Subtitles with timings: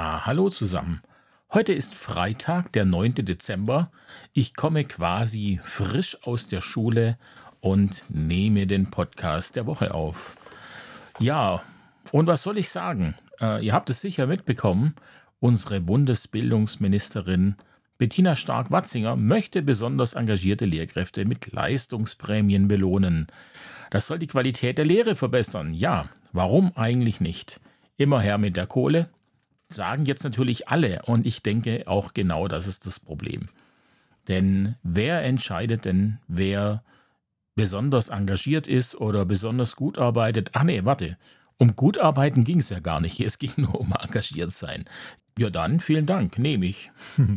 [0.00, 1.02] Ja, hallo zusammen.
[1.52, 3.16] Heute ist Freitag, der 9.
[3.16, 3.90] Dezember.
[4.32, 7.18] Ich komme quasi frisch aus der Schule
[7.60, 10.38] und nehme den Podcast der Woche auf.
[11.18, 11.60] Ja,
[12.12, 13.14] und was soll ich sagen?
[13.42, 14.94] Äh, ihr habt es sicher mitbekommen,
[15.38, 17.56] unsere Bundesbildungsministerin
[17.98, 23.26] Bettina Stark-Watzinger möchte besonders engagierte Lehrkräfte mit Leistungsprämien belohnen.
[23.90, 25.74] Das soll die Qualität der Lehre verbessern.
[25.74, 27.60] Ja, warum eigentlich nicht?
[27.98, 29.10] Immer her mit der Kohle,
[29.72, 33.48] sagen jetzt natürlich alle und ich denke auch genau das ist das Problem.
[34.28, 36.84] Denn wer entscheidet denn, wer
[37.54, 40.50] besonders engagiert ist oder besonders gut arbeitet?
[40.52, 41.16] Ach nee, warte.
[41.56, 43.20] Um gut arbeiten ging es ja gar nicht.
[43.24, 44.84] Es ging nur um engagiert sein.
[45.38, 46.90] Ja, dann vielen Dank, nehme ich.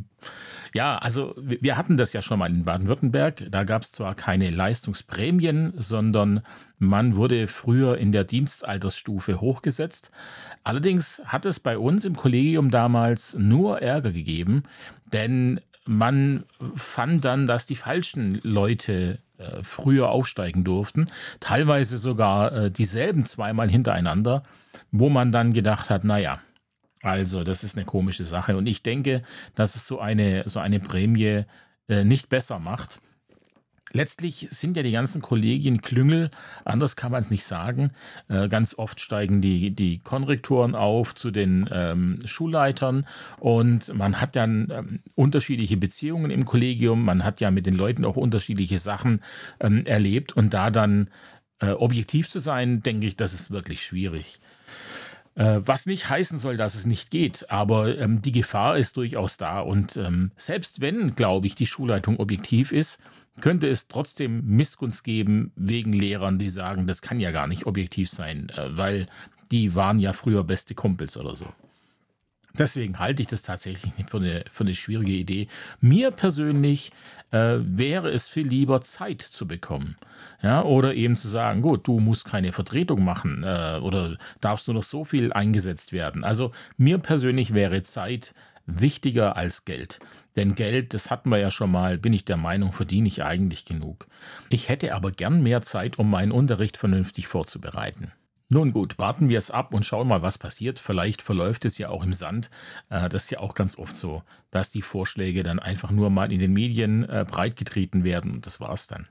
[0.74, 3.46] ja, also wir hatten das ja schon mal in Baden-Württemberg.
[3.52, 6.42] Da gab es zwar keine Leistungsprämien, sondern
[6.80, 10.12] man wurde früher in der Dienstaltersstufe hochgesetzt.
[10.64, 14.64] Allerdings hat es bei uns im Kollegium damals nur Ärger gegeben,
[15.12, 16.44] denn man
[16.76, 21.08] fand dann, dass die falschen Leute äh, früher aufsteigen durften,
[21.40, 24.44] teilweise sogar äh, dieselben zweimal hintereinander,
[24.92, 26.40] wo man dann gedacht hat, naja,
[27.04, 28.56] also, das ist eine komische Sache.
[28.56, 29.24] Und ich denke,
[29.56, 31.44] dass es so eine, so eine Prämie
[31.90, 33.02] äh, nicht besser macht.
[33.92, 36.32] Letztlich sind ja die ganzen Kollegien Klüngel,
[36.66, 37.92] anders kann man es nicht sagen.
[38.28, 43.06] Äh, ganz oft steigen die, die Konrektoren auf zu den ähm, Schulleitern
[43.40, 47.04] und man hat dann ähm, unterschiedliche Beziehungen im Kollegium.
[47.04, 49.22] Man hat ja mit den Leuten auch unterschiedliche Sachen
[49.60, 51.12] ähm, erlebt und da dann
[51.60, 54.40] äh, objektiv zu sein, denke ich, das ist wirklich schwierig.
[55.36, 59.38] Äh, was nicht heißen soll, dass es nicht geht, aber ähm, die Gefahr ist durchaus
[59.38, 59.62] da.
[59.62, 63.00] Und ähm, selbst wenn, glaube ich, die Schulleitung objektiv ist,
[63.42, 68.10] könnte es trotzdem Missgunst geben wegen Lehrern, die sagen, das kann ja gar nicht objektiv
[68.10, 69.08] sein, äh, weil
[69.52, 71.46] die waren ja früher beste Kumpels oder so.
[72.58, 75.48] Deswegen halte ich das tatsächlich nicht für eine, für eine schwierige Idee.
[75.82, 76.92] Mir persönlich
[77.32, 79.98] äh, wäre es viel lieber, Zeit zu bekommen.
[80.44, 84.76] Ja, oder eben zu sagen, gut, du musst keine Vertretung machen äh, oder darfst nur
[84.76, 86.24] noch so viel eingesetzt werden.
[86.24, 88.36] Also mir persönlich wäre Zeit
[88.68, 90.00] wichtiger als Geld.
[90.36, 93.66] Denn Geld, das hatten wir ja schon mal, bin ich der Meinung, verdiene ich eigentlich
[93.66, 94.08] genug.
[94.50, 98.12] Ich hätte aber gern mehr Zeit, um meinen Unterricht vernünftig vorzubereiten.
[98.50, 100.80] Nun gut, warten wir es ab und schauen mal, was passiert.
[100.80, 102.50] Vielleicht verläuft es ja auch im Sand.
[102.90, 106.32] Äh, das ist ja auch ganz oft so, dass die Vorschläge dann einfach nur mal
[106.32, 109.08] in den Medien äh, breitgetreten werden und das war's dann.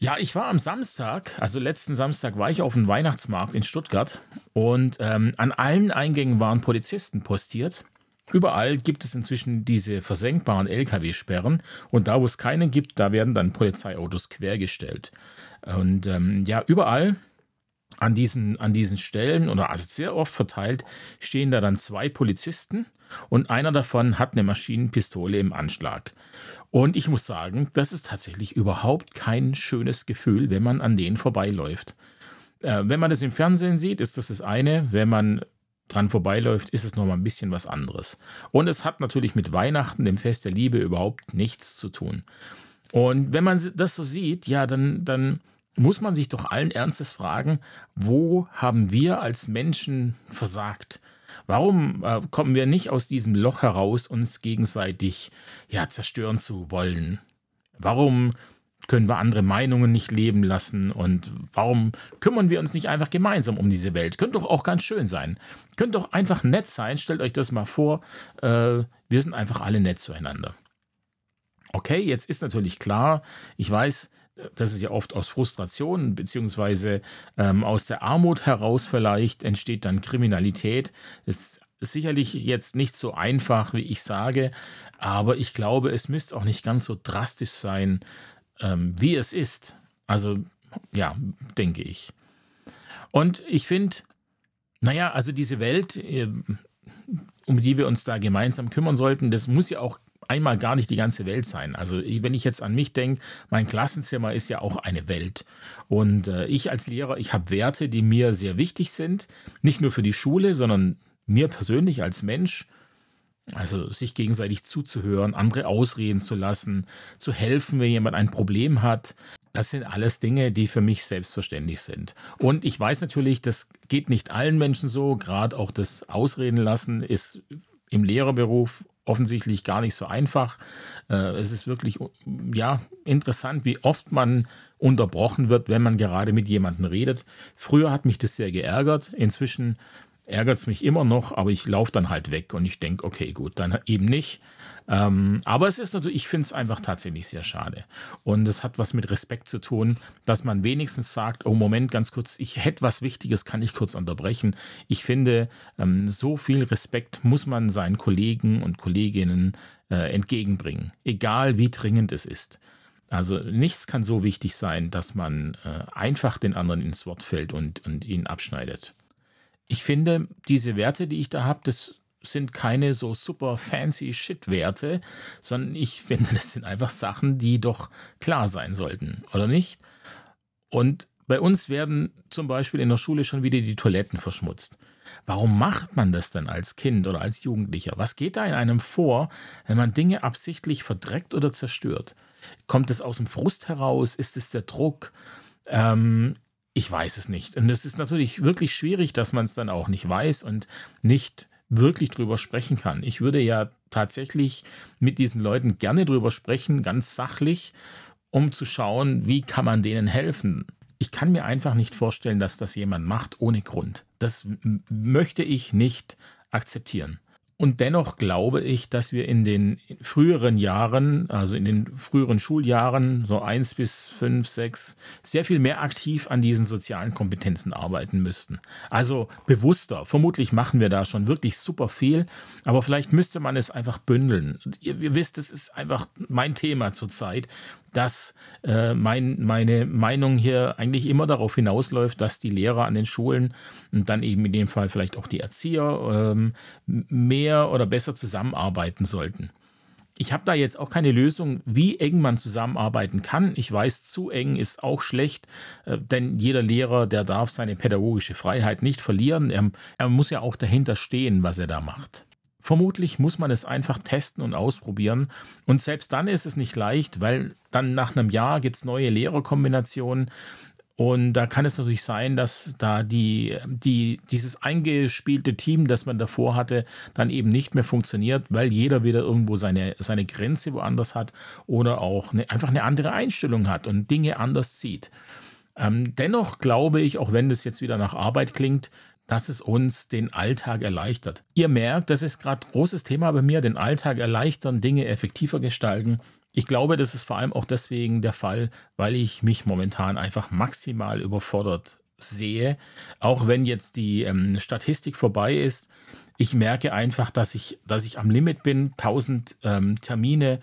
[0.00, 4.22] Ja, ich war am Samstag, also letzten Samstag war ich auf dem Weihnachtsmarkt in Stuttgart
[4.52, 7.84] und ähm, an allen Eingängen waren Polizisten postiert.
[8.32, 13.34] Überall gibt es inzwischen diese versenkbaren Lkw-Sperren und da, wo es keine gibt, da werden
[13.34, 15.10] dann Polizeiautos quergestellt.
[15.62, 17.16] Und ähm, ja, überall
[17.98, 20.84] an diesen, an diesen Stellen oder also sehr oft verteilt
[21.20, 22.86] stehen da dann zwei Polizisten
[23.28, 26.12] und einer davon hat eine Maschinenpistole im Anschlag.
[26.70, 31.16] Und ich muss sagen, das ist tatsächlich überhaupt kein schönes Gefühl, wenn man an denen
[31.16, 31.94] vorbeiläuft.
[32.62, 34.88] Äh, wenn man das im Fernsehen sieht, ist das das eine.
[34.90, 35.40] Wenn man
[35.88, 38.18] dran vorbeiläuft, ist es nochmal ein bisschen was anderes.
[38.52, 42.24] Und es hat natürlich mit Weihnachten, dem Fest der Liebe, überhaupt nichts zu tun.
[42.92, 45.40] Und wenn man das so sieht, ja, dann, dann
[45.78, 47.60] muss man sich doch allen Ernstes fragen,
[47.94, 51.00] wo haben wir als Menschen versagt?
[51.46, 55.30] Warum äh, kommen wir nicht aus diesem Loch heraus, uns gegenseitig
[55.68, 57.20] ja, zerstören zu wollen?
[57.78, 58.32] Warum
[58.86, 60.90] können wir andere Meinungen nicht leben lassen?
[60.90, 64.18] Und warum kümmern wir uns nicht einfach gemeinsam um diese Welt?
[64.18, 65.38] Könnte doch auch ganz schön sein.
[65.76, 66.96] Könnte doch einfach nett sein.
[66.96, 68.00] Stellt euch das mal vor.
[68.42, 70.54] Äh, wir sind einfach alle nett zueinander.
[71.72, 73.22] Okay, jetzt ist natürlich klar,
[73.56, 74.10] ich weiß,
[74.54, 77.00] das ist ja oft aus Frustration beziehungsweise
[77.36, 80.92] ähm, aus der Armut heraus vielleicht entsteht dann Kriminalität.
[81.26, 84.50] Das ist sicherlich jetzt nicht so einfach, wie ich sage,
[84.98, 88.00] aber ich glaube, es müsste auch nicht ganz so drastisch sein,
[88.60, 89.76] ähm, wie es ist.
[90.06, 90.38] Also
[90.92, 91.16] ja,
[91.56, 92.10] denke ich.
[93.12, 93.96] Und ich finde,
[94.80, 96.28] naja, also diese Welt, äh,
[97.46, 100.90] um die wir uns da gemeinsam kümmern sollten, das muss ja auch einmal gar nicht
[100.90, 101.74] die ganze Welt sein.
[101.74, 103.20] Also wenn ich jetzt an mich denke,
[103.50, 105.44] mein Klassenzimmer ist ja auch eine Welt.
[105.88, 109.26] Und äh, ich als Lehrer, ich habe Werte, die mir sehr wichtig sind.
[109.62, 110.96] Nicht nur für die Schule, sondern
[111.26, 112.66] mir persönlich als Mensch.
[113.54, 116.86] Also sich gegenseitig zuzuhören, andere ausreden zu lassen,
[117.16, 119.14] zu helfen, wenn jemand ein Problem hat.
[119.54, 122.14] Das sind alles Dinge, die für mich selbstverständlich sind.
[122.38, 125.16] Und ich weiß natürlich, das geht nicht allen Menschen so.
[125.16, 127.42] Gerade auch das Ausreden lassen ist
[127.88, 130.58] im Lehrerberuf offensichtlich gar nicht so einfach.
[131.08, 131.98] Äh, es ist wirklich
[132.52, 134.46] ja, interessant, wie oft man
[134.78, 137.24] unterbrochen wird, wenn man gerade mit jemandem redet.
[137.56, 139.12] Früher hat mich das sehr geärgert.
[139.14, 139.76] Inzwischen
[140.26, 143.32] ärgert es mich immer noch, aber ich laufe dann halt weg und ich denke, okay,
[143.32, 144.40] gut, dann eben nicht.
[144.88, 147.84] Ähm, aber es ist natürlich, ich finde es einfach tatsächlich sehr schade.
[148.24, 152.10] Und es hat was mit Respekt zu tun, dass man wenigstens sagt, oh Moment, ganz
[152.10, 154.56] kurz, ich hätte was Wichtiges, kann ich kurz unterbrechen.
[154.88, 155.48] Ich finde,
[155.78, 159.52] ähm, so viel Respekt muss man seinen Kollegen und Kolleginnen
[159.90, 162.58] äh, entgegenbringen, egal wie dringend es ist.
[163.10, 167.52] Also nichts kann so wichtig sein, dass man äh, einfach den anderen ins Wort fällt
[167.52, 168.92] und, und ihn abschneidet
[169.68, 175.00] ich finde, diese Werte, die ich da habe, das sind keine so super fancy Shit-Werte,
[175.40, 179.80] sondern ich finde, das sind einfach Sachen, die doch klar sein sollten, oder nicht?
[180.70, 184.78] Und bei uns werden zum Beispiel in der Schule schon wieder die Toiletten verschmutzt.
[185.26, 187.92] Warum macht man das denn als Kind oder als Jugendlicher?
[187.96, 189.28] Was geht da in einem vor,
[189.66, 192.14] wenn man Dinge absichtlich verdreckt oder zerstört?
[192.66, 194.14] Kommt es aus dem Frust heraus?
[194.14, 195.12] Ist es der Druck?
[195.66, 196.36] Ähm,
[196.72, 197.56] ich weiß es nicht.
[197.56, 200.66] Und es ist natürlich wirklich schwierig, dass man es dann auch nicht weiß und
[201.02, 203.02] nicht wirklich drüber sprechen kann.
[203.02, 204.64] Ich würde ja tatsächlich
[204.98, 207.72] mit diesen Leuten gerne drüber sprechen, ganz sachlich,
[208.30, 210.66] um zu schauen, wie kann man denen helfen.
[210.98, 214.04] Ich kann mir einfach nicht vorstellen, dass das jemand macht ohne Grund.
[214.18, 214.46] Das
[214.90, 216.16] möchte ich nicht
[216.50, 217.20] akzeptieren.
[217.60, 223.26] Und dennoch glaube ich, dass wir in den früheren Jahren, also in den früheren Schuljahren,
[223.26, 228.60] so eins bis fünf, sechs, sehr viel mehr aktiv an diesen sozialen Kompetenzen arbeiten müssten.
[228.90, 230.06] Also bewusster.
[230.06, 232.26] Vermutlich machen wir da schon wirklich super viel,
[232.64, 234.60] aber vielleicht müsste man es einfach bündeln.
[234.80, 237.48] Ihr, ihr wisst, es ist einfach mein Thema zurzeit
[237.92, 243.06] dass äh, mein, meine Meinung hier eigentlich immer darauf hinausläuft, dass die Lehrer an den
[243.06, 243.54] Schulen
[243.92, 246.52] und dann eben in dem Fall vielleicht auch die Erzieher ähm,
[246.86, 249.50] mehr oder besser zusammenarbeiten sollten.
[250.20, 253.52] Ich habe da jetzt auch keine Lösung, wie eng man zusammenarbeiten kann.
[253.54, 255.46] Ich weiß, zu eng ist auch schlecht,
[255.86, 259.50] äh, denn jeder Lehrer, der darf seine pädagogische Freiheit nicht verlieren.
[259.50, 262.26] Er, er muss ja auch dahinter stehen, was er da macht.
[262.68, 265.28] Vermutlich muss man es einfach testen und ausprobieren.
[265.64, 269.08] Und selbst dann ist es nicht leicht, weil dann nach einem Jahr gibt es neue
[269.08, 270.30] Lehrerkombinationen.
[270.94, 276.18] Und da kann es natürlich sein, dass da die, die, dieses eingespielte Team, das man
[276.18, 276.84] davor hatte,
[277.14, 281.32] dann eben nicht mehr funktioniert, weil jeder wieder irgendwo seine, seine Grenze woanders hat
[281.66, 285.10] oder auch eine, einfach eine andere Einstellung hat und Dinge anders sieht.
[285.74, 288.90] Ähm, dennoch glaube ich, auch wenn das jetzt wieder nach Arbeit klingt,
[289.28, 291.44] dass es uns den Alltag erleichtert.
[291.54, 296.18] Ihr merkt, das ist gerade großes Thema bei mir, den Alltag erleichtern, Dinge effektiver gestalten.
[296.52, 300.50] Ich glaube, das ist vor allem auch deswegen der Fall, weil ich mich momentan einfach
[300.50, 302.78] maximal überfordert sehe.
[303.20, 305.90] Auch wenn jetzt die ähm, Statistik vorbei ist,
[306.38, 310.60] ich merke einfach, dass ich, dass ich am Limit bin, 1000 ähm, Termine.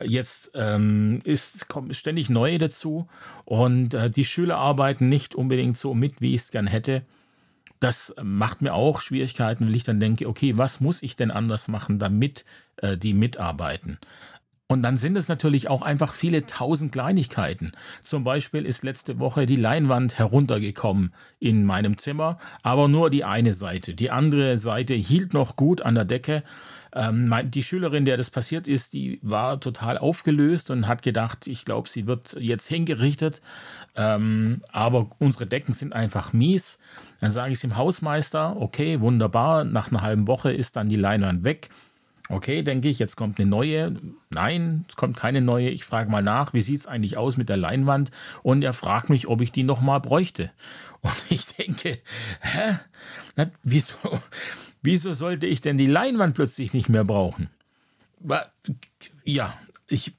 [0.00, 3.06] Jetzt ähm, ist, kommt ständig neue dazu
[3.44, 7.04] und äh, die Schüler arbeiten nicht unbedingt so mit, wie ich es gern hätte.
[7.82, 11.66] Das macht mir auch Schwierigkeiten, weil ich dann denke, okay, was muss ich denn anders
[11.66, 12.44] machen, damit
[12.76, 13.98] äh, die mitarbeiten?
[14.72, 17.72] Und dann sind es natürlich auch einfach viele tausend Kleinigkeiten.
[18.02, 23.52] Zum Beispiel ist letzte Woche die Leinwand heruntergekommen in meinem Zimmer, aber nur die eine
[23.52, 23.92] Seite.
[23.92, 26.42] Die andere Seite hielt noch gut an der Decke.
[26.94, 31.66] Ähm, die Schülerin, der das passiert ist, die war total aufgelöst und hat gedacht, ich
[31.66, 33.42] glaube, sie wird jetzt hingerichtet.
[33.94, 36.78] Ähm, aber unsere Decken sind einfach mies.
[37.20, 39.64] Dann sage ich es dem Hausmeister, okay, wunderbar.
[39.64, 41.68] Nach einer halben Woche ist dann die Leinwand weg.
[42.28, 43.96] Okay, denke ich, jetzt kommt eine neue.
[44.30, 45.70] Nein, es kommt keine neue.
[45.70, 48.10] Ich frage mal nach, wie sieht es eigentlich aus mit der Leinwand?
[48.42, 50.50] Und er fragt mich, ob ich die nochmal bräuchte.
[51.00, 51.98] Und ich denke,
[52.40, 52.78] hä?
[53.36, 53.96] Na, wieso,
[54.82, 57.50] wieso sollte ich denn die Leinwand plötzlich nicht mehr brauchen?
[59.24, 60.14] Ja, ich,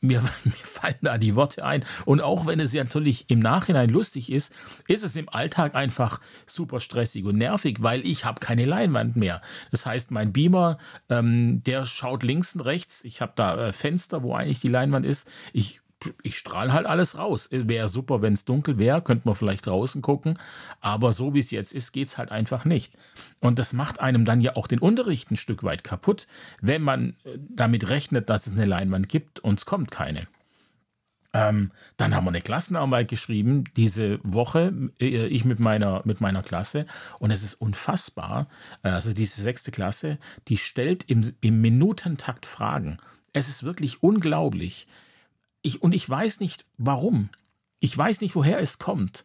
[0.00, 1.84] mir, mir fallen da die Worte ein.
[2.04, 4.52] Und auch wenn es ja natürlich im Nachhinein lustig ist,
[4.88, 9.42] ist es im Alltag einfach super stressig und nervig, weil ich habe keine Leinwand mehr.
[9.70, 13.04] Das heißt, mein Beamer, ähm, der schaut links und rechts.
[13.04, 15.28] Ich habe da äh, Fenster, wo eigentlich die Leinwand ist.
[15.52, 15.80] Ich
[16.22, 17.48] ich strahle halt alles raus.
[17.50, 20.38] Wäre super, wenn es dunkel wäre, könnte man vielleicht draußen gucken.
[20.80, 22.92] Aber so wie es jetzt ist, geht es halt einfach nicht.
[23.40, 26.26] Und das macht einem dann ja auch den Unterricht ein Stück weit kaputt,
[26.60, 30.26] wenn man äh, damit rechnet, dass es eine Leinwand gibt und es kommt keine.
[31.32, 36.42] Ähm, dann haben wir eine Klassenarbeit geschrieben, diese Woche, äh, ich mit meiner, mit meiner
[36.42, 36.86] Klasse.
[37.18, 38.48] Und es ist unfassbar.
[38.82, 42.98] Also diese sechste Klasse, die stellt im, im Minutentakt Fragen.
[43.32, 44.86] Es ist wirklich unglaublich
[45.66, 47.28] ich, und ich weiß nicht warum.
[47.80, 49.24] Ich weiß nicht, woher es kommt.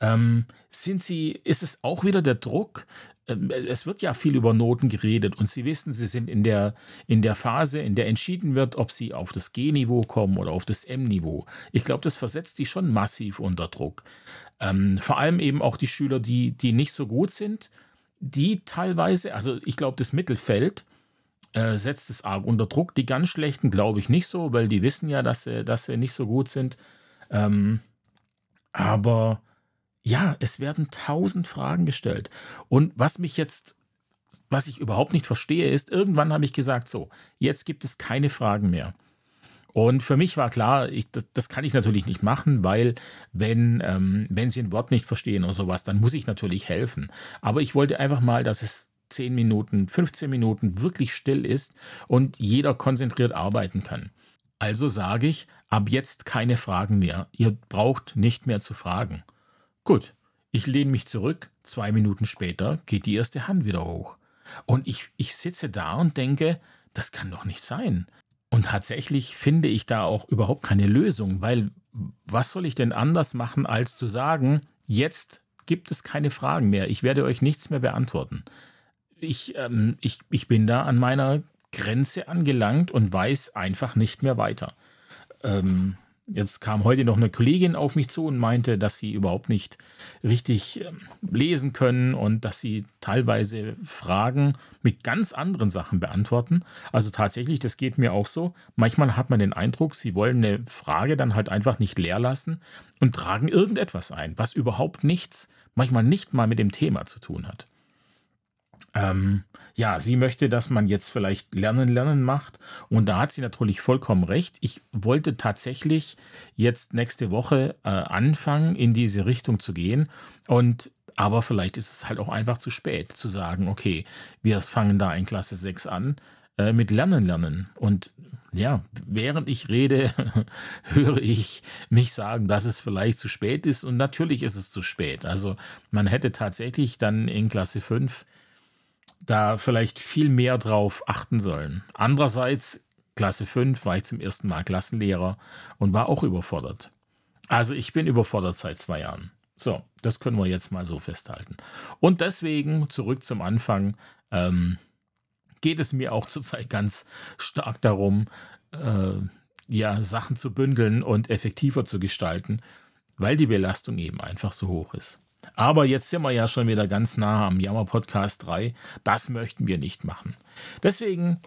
[0.00, 2.86] Ähm, sind Sie, ist es auch wieder der Druck?
[3.28, 6.74] Ähm, es wird ja viel über Noten geredet und Sie wissen, Sie sind in der,
[7.06, 10.64] in der Phase, in der entschieden wird, ob Sie auf das G-Niveau kommen oder auf
[10.64, 11.46] das M-Niveau.
[11.70, 14.02] Ich glaube, das versetzt Sie schon massiv unter Druck.
[14.58, 17.70] Ähm, vor allem eben auch die Schüler, die, die nicht so gut sind,
[18.18, 20.84] die teilweise, also ich glaube, das Mittelfeld
[21.52, 22.94] äh, setzt es arg unter Druck.
[22.94, 25.96] Die ganz schlechten glaube ich nicht so, weil die wissen ja, dass sie, dass sie
[25.96, 26.76] nicht so gut sind.
[27.30, 27.80] Ähm,
[28.72, 29.42] aber
[30.02, 32.30] ja, es werden tausend Fragen gestellt.
[32.68, 33.76] Und was mich jetzt,
[34.50, 38.28] was ich überhaupt nicht verstehe, ist, irgendwann habe ich gesagt, so, jetzt gibt es keine
[38.28, 38.94] Fragen mehr.
[39.74, 42.94] Und für mich war klar, ich, das, das, kann ich natürlich nicht machen, weil
[43.32, 47.10] wenn, ähm, wenn sie ein Wort nicht verstehen oder sowas, dann muss ich natürlich helfen.
[47.40, 51.74] Aber ich wollte einfach mal, dass es 10 Minuten, 15 Minuten wirklich still ist
[52.08, 54.10] und jeder konzentriert arbeiten kann.
[54.58, 57.28] Also sage ich, ab jetzt keine Fragen mehr.
[57.32, 59.24] Ihr braucht nicht mehr zu fragen.
[59.84, 60.14] Gut,
[60.52, 61.50] ich lehne mich zurück.
[61.62, 64.18] Zwei Minuten später geht die erste Hand wieder hoch.
[64.66, 66.60] Und ich, ich sitze da und denke,
[66.92, 68.06] das kann doch nicht sein.
[68.50, 71.70] Und tatsächlich finde ich da auch überhaupt keine Lösung, weil
[72.26, 76.88] was soll ich denn anders machen, als zu sagen, jetzt gibt es keine Fragen mehr,
[76.90, 78.44] ich werde euch nichts mehr beantworten.
[79.22, 84.36] Ich, ähm, ich, ich bin da an meiner Grenze angelangt und weiß einfach nicht mehr
[84.36, 84.74] weiter.
[85.42, 85.96] Ähm,
[86.28, 89.76] Jetzt kam heute noch eine Kollegin auf mich zu und meinte, dass sie überhaupt nicht
[90.22, 96.64] richtig ähm, lesen können und dass sie teilweise Fragen mit ganz anderen Sachen beantworten.
[96.92, 98.54] Also tatsächlich, das geht mir auch so.
[98.76, 102.60] Manchmal hat man den Eindruck, sie wollen eine Frage dann halt einfach nicht leer lassen
[103.00, 107.48] und tragen irgendetwas ein, was überhaupt nichts, manchmal nicht mal mit dem Thema zu tun
[107.48, 107.66] hat.
[108.94, 109.44] Ähm,
[109.74, 112.58] ja, sie möchte, dass man jetzt vielleicht Lernen, Lernen macht.
[112.88, 114.56] Und da hat sie natürlich vollkommen recht.
[114.60, 116.16] Ich wollte tatsächlich
[116.56, 120.08] jetzt nächste Woche äh, anfangen, in diese Richtung zu gehen.
[120.46, 124.04] Und aber vielleicht ist es halt auch einfach zu spät zu sagen, okay,
[124.42, 126.16] wir fangen da in Klasse 6 an
[126.58, 127.68] äh, mit Lernen, Lernen.
[127.76, 128.10] Und
[128.54, 130.12] ja, während ich rede,
[130.84, 133.84] höre ich mich sagen, dass es vielleicht zu spät ist.
[133.84, 135.24] Und natürlich ist es zu spät.
[135.24, 135.56] Also
[135.90, 138.26] man hätte tatsächlich dann in Klasse 5
[139.24, 141.84] da vielleicht viel mehr drauf achten sollen.
[141.94, 142.80] Andererseits,
[143.14, 145.38] Klasse 5 war ich zum ersten Mal Klassenlehrer
[145.78, 146.90] und war auch überfordert.
[147.48, 149.30] Also ich bin überfordert seit zwei Jahren.
[149.56, 151.56] So, das können wir jetzt mal so festhalten.
[152.00, 153.96] Und deswegen, zurück zum Anfang,
[154.30, 154.78] ähm,
[155.60, 157.04] geht es mir auch zurzeit ganz
[157.38, 158.26] stark darum,
[158.72, 159.12] äh,
[159.68, 162.60] ja, Sachen zu bündeln und effektiver zu gestalten,
[163.16, 165.20] weil die Belastung eben einfach so hoch ist.
[165.54, 168.74] Aber jetzt sind wir ja schon wieder ganz nah am Jammer Podcast 3.
[169.04, 170.36] Das möchten wir nicht machen.
[170.82, 171.40] Deswegen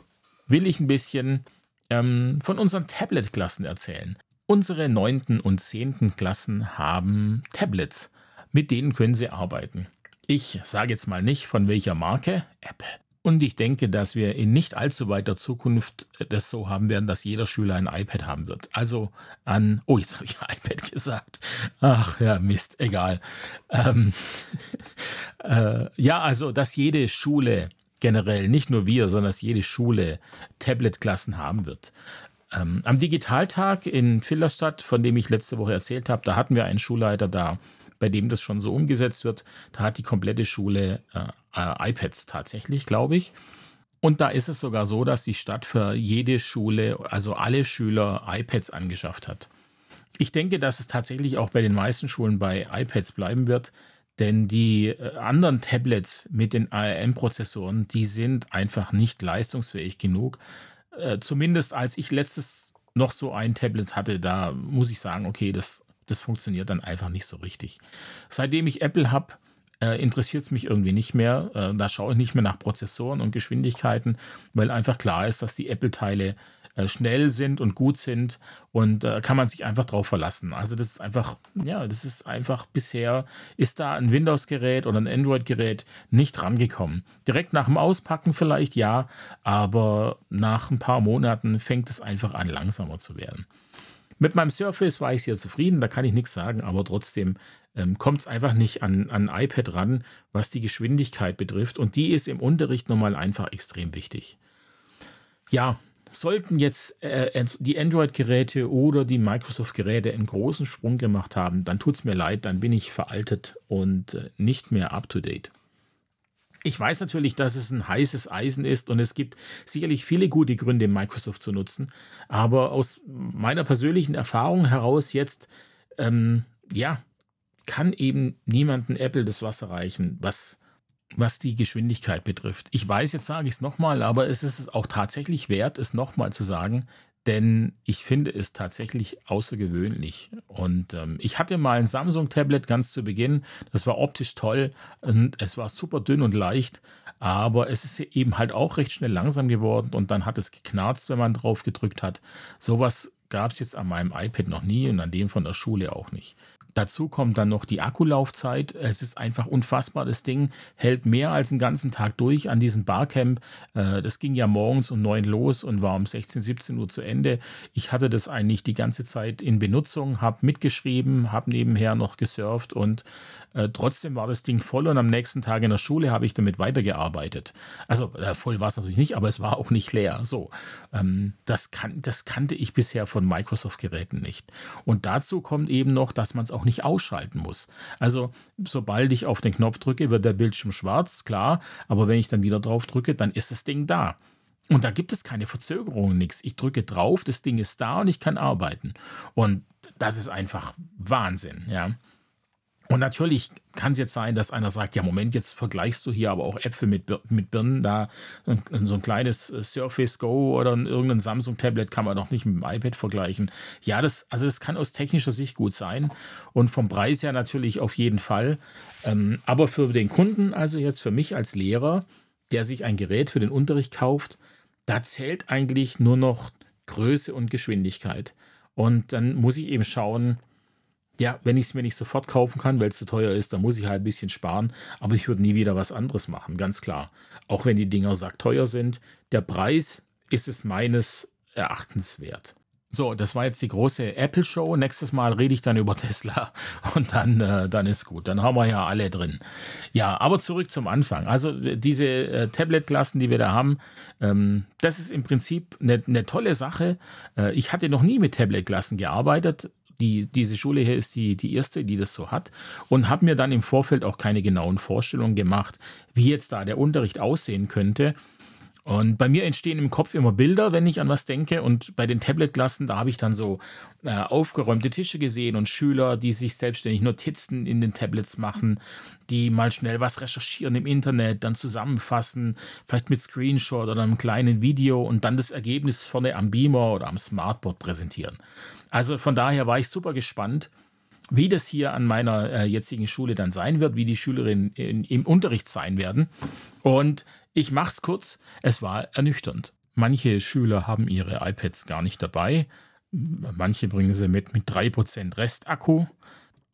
[0.47, 1.45] will ich ein bisschen
[1.89, 4.17] ähm, von unseren Tablet-Klassen erzählen.
[4.47, 8.11] Unsere neunten und zehnten Klassen haben Tablets.
[8.51, 9.87] Mit denen können sie arbeiten.
[10.27, 13.04] Ich sage jetzt mal nicht von welcher Marke, Apple.
[13.25, 17.24] Und ich denke, dass wir in nicht allzu weiter Zukunft das so haben werden, dass
[17.24, 18.70] jeder Schüler ein iPad haben wird.
[18.72, 19.10] Also
[19.46, 21.39] an, oh, jetzt habe ich iPad gesagt.
[21.82, 23.20] Ach ja, Mist, egal.
[23.72, 24.13] Ähm,
[25.44, 30.20] äh, ja, also, dass jede Schule generell, nicht nur wir, sondern dass jede Schule
[30.60, 31.94] Tablet-Klassen haben wird.
[32.53, 36.65] Ähm, am Digitaltag in Filderstadt, von dem ich letzte Woche erzählt habe, da hatten wir
[36.65, 37.58] einen Schulleiter da,
[37.99, 39.43] bei dem das schon so umgesetzt wird.
[39.71, 43.33] Da hat die komplette Schule äh, äh, iPads tatsächlich, glaube ich.
[44.01, 48.23] Und da ist es sogar so, dass die Stadt für jede Schule, also alle Schüler,
[48.27, 49.49] iPads angeschafft hat.
[50.17, 53.71] Ich denke, dass es tatsächlich auch bei den meisten Schulen bei iPads bleiben wird,
[54.19, 60.39] denn die äh, anderen Tablets mit den ARM-Prozessoren, die sind einfach nicht leistungsfähig genug.
[60.97, 65.51] Äh, zumindest als ich letztes noch so ein Tablet hatte, da muss ich sagen, okay,
[65.51, 67.79] das, das funktioniert dann einfach nicht so richtig.
[68.29, 69.33] Seitdem ich Apple habe,
[69.81, 71.51] äh, interessiert es mich irgendwie nicht mehr.
[71.53, 74.17] Äh, da schaue ich nicht mehr nach Prozessoren und Geschwindigkeiten,
[74.53, 76.35] weil einfach klar ist, dass die Apple-Teile
[76.75, 78.39] äh, schnell sind und gut sind
[78.71, 80.53] und kann man sich einfach drauf verlassen.
[80.53, 85.07] Also das ist einfach, ja, das ist einfach bisher ist da ein Windows-Gerät oder ein
[85.07, 87.03] Android-Gerät nicht rangekommen.
[87.27, 89.07] Direkt nach dem Auspacken vielleicht ja,
[89.43, 93.45] aber nach ein paar Monaten fängt es einfach an langsamer zu werden.
[94.17, 97.36] Mit meinem Surface war ich sehr zufrieden, da kann ich nichts sagen, aber trotzdem
[97.75, 101.77] ähm, kommt es einfach nicht an, an iPad ran, was die Geschwindigkeit betrifft.
[101.77, 104.38] Und die ist im Unterricht nochmal einfach extrem wichtig.
[105.50, 105.77] Ja,
[106.12, 111.95] sollten jetzt äh, die Android-Geräte oder die Microsoft-Geräte einen großen Sprung gemacht haben, dann tut
[111.95, 115.51] es mir leid, dann bin ich veraltet und äh, nicht mehr up-to-date.
[116.65, 120.55] Ich weiß natürlich, dass es ein heißes Eisen ist und es gibt sicherlich viele gute
[120.55, 121.91] Gründe, Microsoft zu nutzen.
[122.27, 125.48] Aber aus meiner persönlichen Erfahrung heraus jetzt,
[126.00, 126.43] ähm,
[126.74, 126.98] ja,
[127.67, 130.60] kann eben niemanden Apple das Wasser reichen, was,
[131.15, 132.67] was die Geschwindigkeit betrifft.
[132.72, 136.34] Ich weiß, jetzt sage ich es nochmal, aber es ist auch tatsächlich wert, es nochmal
[136.34, 136.88] zu sagen.
[137.25, 140.32] Denn ich finde es tatsächlich außergewöhnlich.
[140.48, 143.44] Und ähm, ich hatte mal ein Samsung-Tablet ganz zu Beginn.
[143.72, 146.82] Das war optisch toll und es war super dünn und leicht,
[147.20, 151.10] aber es ist eben halt auch recht schnell langsam geworden und dann hat es geknarzt,
[151.10, 152.22] wenn man drauf gedrückt hat.
[152.60, 155.96] Sowas gab es jetzt an meinem iPad noch nie und an dem von der Schule
[155.96, 156.36] auch nicht.
[156.75, 158.75] Dazu kommt dann noch die Akkulaufzeit.
[158.75, 160.03] Es ist einfach unfassbar.
[160.03, 163.39] Das Ding hält mehr als einen ganzen Tag durch an diesem Barcamp.
[163.74, 167.01] Äh, das ging ja morgens um 9 los und war um 16, 17 Uhr zu
[167.01, 167.39] Ende.
[167.74, 172.74] Ich hatte das eigentlich die ganze Zeit in Benutzung, habe mitgeschrieben, habe nebenher noch gesurft
[172.74, 173.05] und
[173.55, 176.34] äh, trotzdem war das Ding voll und am nächsten Tag in der Schule habe ich
[176.34, 177.53] damit weitergearbeitet.
[177.88, 180.20] Also äh, voll war es natürlich nicht, aber es war auch nicht leer.
[180.24, 180.50] So,
[180.91, 184.51] ähm, das, kann, das kannte ich bisher von Microsoft-Geräten nicht.
[184.84, 187.67] Und dazu kommt eben noch, dass man es auch nicht ausschalten muss.
[188.00, 188.31] Also
[188.63, 192.43] sobald ich auf den Knopf drücke, wird der Bildschirm schwarz, klar, aber wenn ich dann
[192.43, 194.17] wieder drauf drücke, dann ist das Ding da.
[194.69, 196.39] Und da gibt es keine Verzögerung, nichts.
[196.43, 198.93] Ich drücke drauf, das Ding ist da und ich kann arbeiten.
[199.36, 199.63] Und
[200.00, 201.91] das ist einfach Wahnsinn, ja.
[202.89, 206.32] Und natürlich kann es jetzt sein, dass einer sagt, ja Moment, jetzt vergleichst du hier
[206.32, 208.10] aber auch Äpfel mit, mit Birnen, da
[208.84, 212.63] so ein kleines äh, Surface Go oder irgendein Samsung-Tablet kann man doch nicht mit dem
[212.63, 213.51] iPad vergleichen.
[213.82, 216.12] Ja, das, also das kann aus technischer Sicht gut sein
[216.54, 218.60] und vom Preis her natürlich auf jeden Fall.
[219.04, 222.06] Ähm, aber für den Kunden, also jetzt für mich als Lehrer,
[222.51, 224.38] der sich ein Gerät für den Unterricht kauft,
[224.86, 226.51] da zählt eigentlich nur noch
[226.86, 228.36] Größe und Geschwindigkeit.
[228.75, 230.38] Und dann muss ich eben schauen,
[231.19, 233.62] ja, wenn ich es mir nicht sofort kaufen kann, weil es zu teuer ist, dann
[233.62, 234.74] muss ich halt ein bisschen sparen.
[235.00, 237.12] Aber ich würde nie wieder was anderes machen, ganz klar.
[237.48, 239.01] Auch wenn die Dinger teuer sind.
[239.31, 242.55] Der Preis ist es meines Erachtens wert.
[242.95, 244.77] So, das war jetzt die große Apple-Show.
[244.77, 246.53] Nächstes Mal rede ich dann über Tesla
[246.95, 248.27] und dann, äh, dann ist gut.
[248.27, 249.39] Dann haben wir ja alle drin.
[249.91, 251.27] Ja, aber zurück zum Anfang.
[251.27, 253.80] Also diese äh, Tablet-Klassen, die wir da haben,
[254.21, 256.97] ähm, das ist im Prinzip eine, eine tolle Sache.
[257.38, 261.53] Äh, ich hatte noch nie mit Tablet-Klassen gearbeitet die, diese Schule hier ist die, die
[261.53, 262.51] erste, die das so hat.
[262.89, 265.79] Und habe mir dann im Vorfeld auch keine genauen Vorstellungen gemacht,
[266.13, 268.13] wie jetzt da der Unterricht aussehen könnte.
[268.86, 271.63] Und bei mir entstehen im Kopf immer Bilder, wenn ich an was denke.
[271.63, 273.58] Und bei den Tablet-Klassen, da habe ich dann so
[274.04, 278.80] äh, aufgeräumte Tische gesehen und Schüler, die sich selbstständig Notizen in den Tablets machen,
[279.32, 284.62] die mal schnell was recherchieren im Internet, dann zusammenfassen, vielleicht mit Screenshot oder einem kleinen
[284.62, 288.38] Video und dann das Ergebnis vorne am Beamer oder am Smartboard präsentieren.
[288.91, 290.69] Also von daher war ich super gespannt,
[291.29, 295.03] wie das hier an meiner äh, jetzigen Schule dann sein wird, wie die Schülerinnen in,
[295.03, 296.27] im Unterricht sein werden.
[296.83, 299.73] Und ich mache es kurz, es war ernüchternd.
[299.95, 302.67] Manche Schüler haben ihre iPads gar nicht dabei,
[303.11, 306.05] manche bringen sie mit mit 3% Restakku.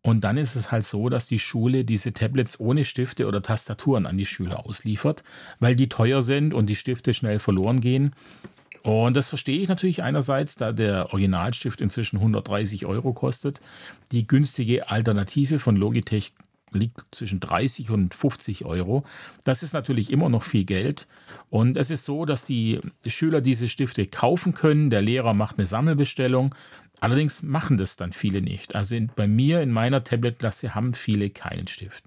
[0.04, 4.08] Und dann ist es halt so, dass die Schule diese Tablets ohne Stifte oder Tastaturen
[4.08, 5.24] an die Schüler ausliefert,
[5.60, 8.14] weil die teuer sind und die Stifte schnell verloren gehen.
[8.84, 13.62] Und das verstehe ich natürlich einerseits, da der Originalstift inzwischen 130 Euro kostet.
[14.12, 16.34] Die günstige Alternative von Logitech
[16.74, 19.04] liegt zwischen 30 und 50 Euro.
[19.44, 21.08] Das ist natürlich immer noch viel Geld.
[21.50, 24.90] Und es ist so, dass die Schüler diese Stifte kaufen können.
[24.90, 26.56] Der Lehrer macht eine Sammelbestellung.
[27.00, 28.76] Allerdings machen das dann viele nicht.
[28.76, 32.06] Also bei mir in meiner Tablet-Klasse haben viele keinen Stift.